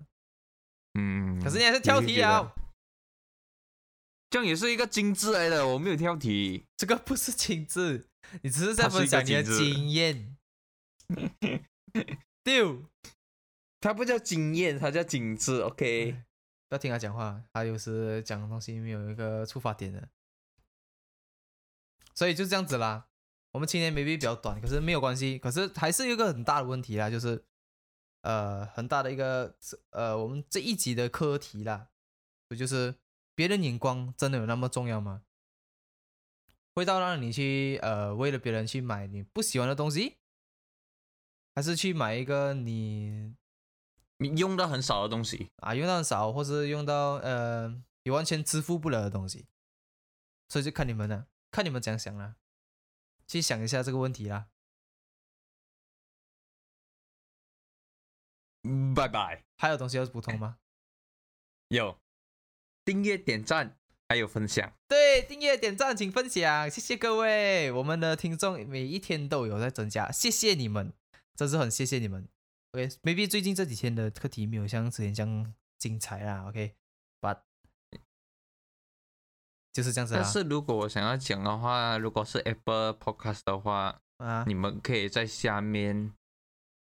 [0.94, 2.54] 嗯，可是你还是挑剔啊，
[4.30, 6.64] 这样也是一个精致来的，我没有挑剔。
[6.76, 8.06] 这个不是精致，
[8.42, 10.36] 你只是在分享你的经验。
[12.44, 12.84] 丢，
[13.86, 15.60] 它不叫经验，它叫精致。
[15.60, 16.10] OK，
[16.68, 20.08] 不要听他讲话，他有时讲的东西没有一个出发点的，
[22.12, 23.06] 所以就这样子啦。
[23.52, 27.44] 我们今天 maybe 比较短，可是没有关系，可是还是有一个很大的问题啦，就是
[28.22, 29.56] 呃很大的一个
[29.90, 31.90] 呃我们这一集的课题啦，
[32.48, 32.96] 不就是
[33.36, 35.22] 别人眼光真的有那么重要吗？
[36.74, 40.16] 会到让你去呃为了别人去买你不喜欢的东西，
[41.54, 43.36] 还是去买一个你
[44.18, 47.68] 你用到很少的东西，啊用到很少，或是用到呃
[48.04, 49.46] 你完全支付不了的东西，
[50.48, 52.36] 所以就看你们了，看你们怎样想了，
[53.26, 54.46] 去想一下这个问题啦。
[58.62, 59.44] 嗯拜拜。
[59.56, 60.58] 还有东西要补充吗？
[61.68, 61.98] 有
[62.84, 64.72] 订阅、点赞，还有分享。
[64.88, 70.92] 对，订阅、点赞，请分享，谢谢各位，我们的听众每一天都有在增加，谢谢你们，
[71.34, 72.28] 真是很谢谢你们。
[72.76, 77.38] OK，maybe、最近这几天的课题没有像之前这样精彩啦，OK，but、
[79.72, 80.20] 就是这样子啦。
[80.22, 86.12] 但是如果我想要讲的话，如果是 Apple Podcast 的话，啊，你们可以在下面，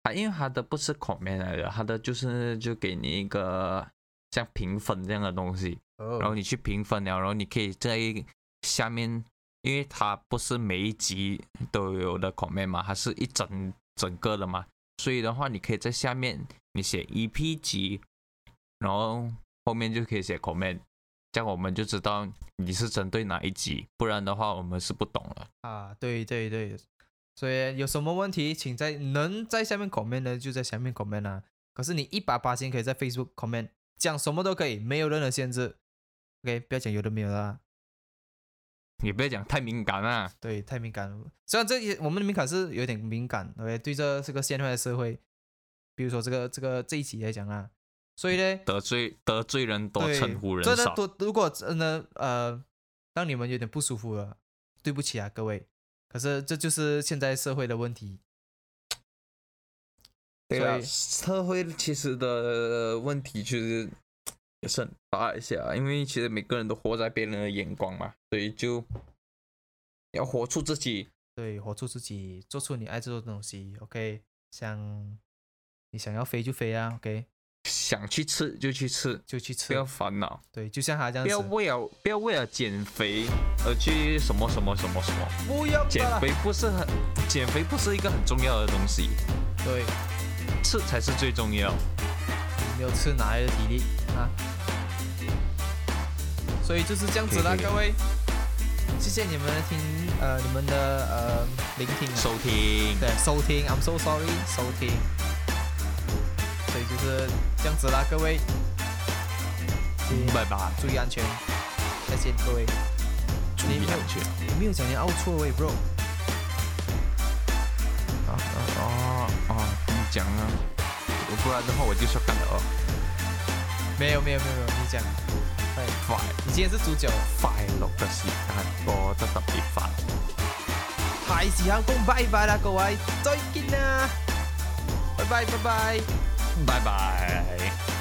[0.03, 3.89] 啊，因为它的不是 comment 来的，它的就是就给你一个
[4.29, 7.97] 像评分这样的东西，然后哦，你去评分了，然后你可以在
[8.61, 9.25] 下面，
[9.63, 14.67] 因为它不是每一集都有的 comment 嘛，它是一整整个的嘛，
[14.99, 18.01] 所以的话，你可以在下面你写 EP 集，
[18.79, 19.31] 然后
[19.63, 20.81] 后面就可以写 comment，
[21.31, 22.27] 这样我们就知道
[22.57, 25.47] 你是针对哪一集，不然的话我们是不懂了。
[25.61, 26.77] 啊，对对对，
[27.37, 31.43] 所以有什么问题，请在能在下面 comment 的就在下面 comment 啊。
[31.73, 35.77] 可是你一百八千可以在 Facebook comment，讲什么都可以，没有任何限制。
[36.43, 37.59] OK，不要讲有的没有的啦，
[39.01, 40.31] 也不要讲太敏感啊。
[40.39, 41.31] 对，太敏感了。
[41.45, 45.19] 虽然这些我们的敏感是有点敏感，OK，对这这个现在的社会，
[45.95, 47.69] 比如说这个这个这一集来讲啊，
[48.15, 50.75] 所以呢，得罪得罪人多，称呼人少。
[50.75, 52.63] 真的多，如果真的呃，
[53.13, 54.37] 让你们有点不舒服了，
[54.83, 55.67] 对不起啊，各位。
[56.07, 58.19] 可是这就是现在社会的问题。
[60.47, 63.87] 对啊，社会其实的问题其实
[64.62, 68.84] 也是很大一下，因为其实每个人都活在别人的眼光嘛，所以就
[70.12, 71.10] 要活出自己。
[71.36, 73.74] 对，活出自己，做出你爱做的东西。
[73.80, 75.18] OK，想
[75.91, 77.26] 你想要飞就飞啊，OK，
[77.64, 79.86] 想去吃就去吃，就去吃不要。
[79.86, 83.26] 烦恼，对，就像他这样不要为了不要为了减肥
[83.66, 85.26] 而去什么什么什么什么。
[85.47, 86.86] 不要减吧肥不是很，
[87.30, 89.10] 减肥不是一个很重要的东西，
[89.64, 89.86] 对，
[90.62, 91.74] 吃才是最重要。
[92.78, 93.84] 没有吃哪来的体力
[94.16, 94.30] 啊？
[96.64, 97.93] 所以就是这样子啦，各位。
[98.99, 99.80] 谢谢你们的听，
[100.20, 101.47] 呃，你们的呃
[101.78, 102.16] 聆听啊。
[102.16, 104.91] 收听，对，收听，I'm so sorry，收听。
[106.68, 108.39] 所以就是这样子啦，各位，
[110.34, 111.24] 拜拜，注意安全，
[112.10, 112.66] 再见，各位。
[113.55, 114.22] 注意安全。
[114.47, 115.70] 你没有讲你凹错位，bro。
[118.28, 119.55] 啊啊哦哦，
[119.88, 120.41] 你讲啊，
[121.43, 122.62] 不然的话我就说干了哦。
[123.99, 125.01] 没有没有没有没有，你讲。
[125.75, 127.09] 快，快你今天是主角，
[127.41, 128.33] 快乐的时间
[128.85, 129.83] 过得特别快。
[131.27, 134.09] 係時候講拜拜啦，各位，再见啦，
[135.17, 135.99] 拜拜拜拜。
[136.65, 137.98] 拜拜。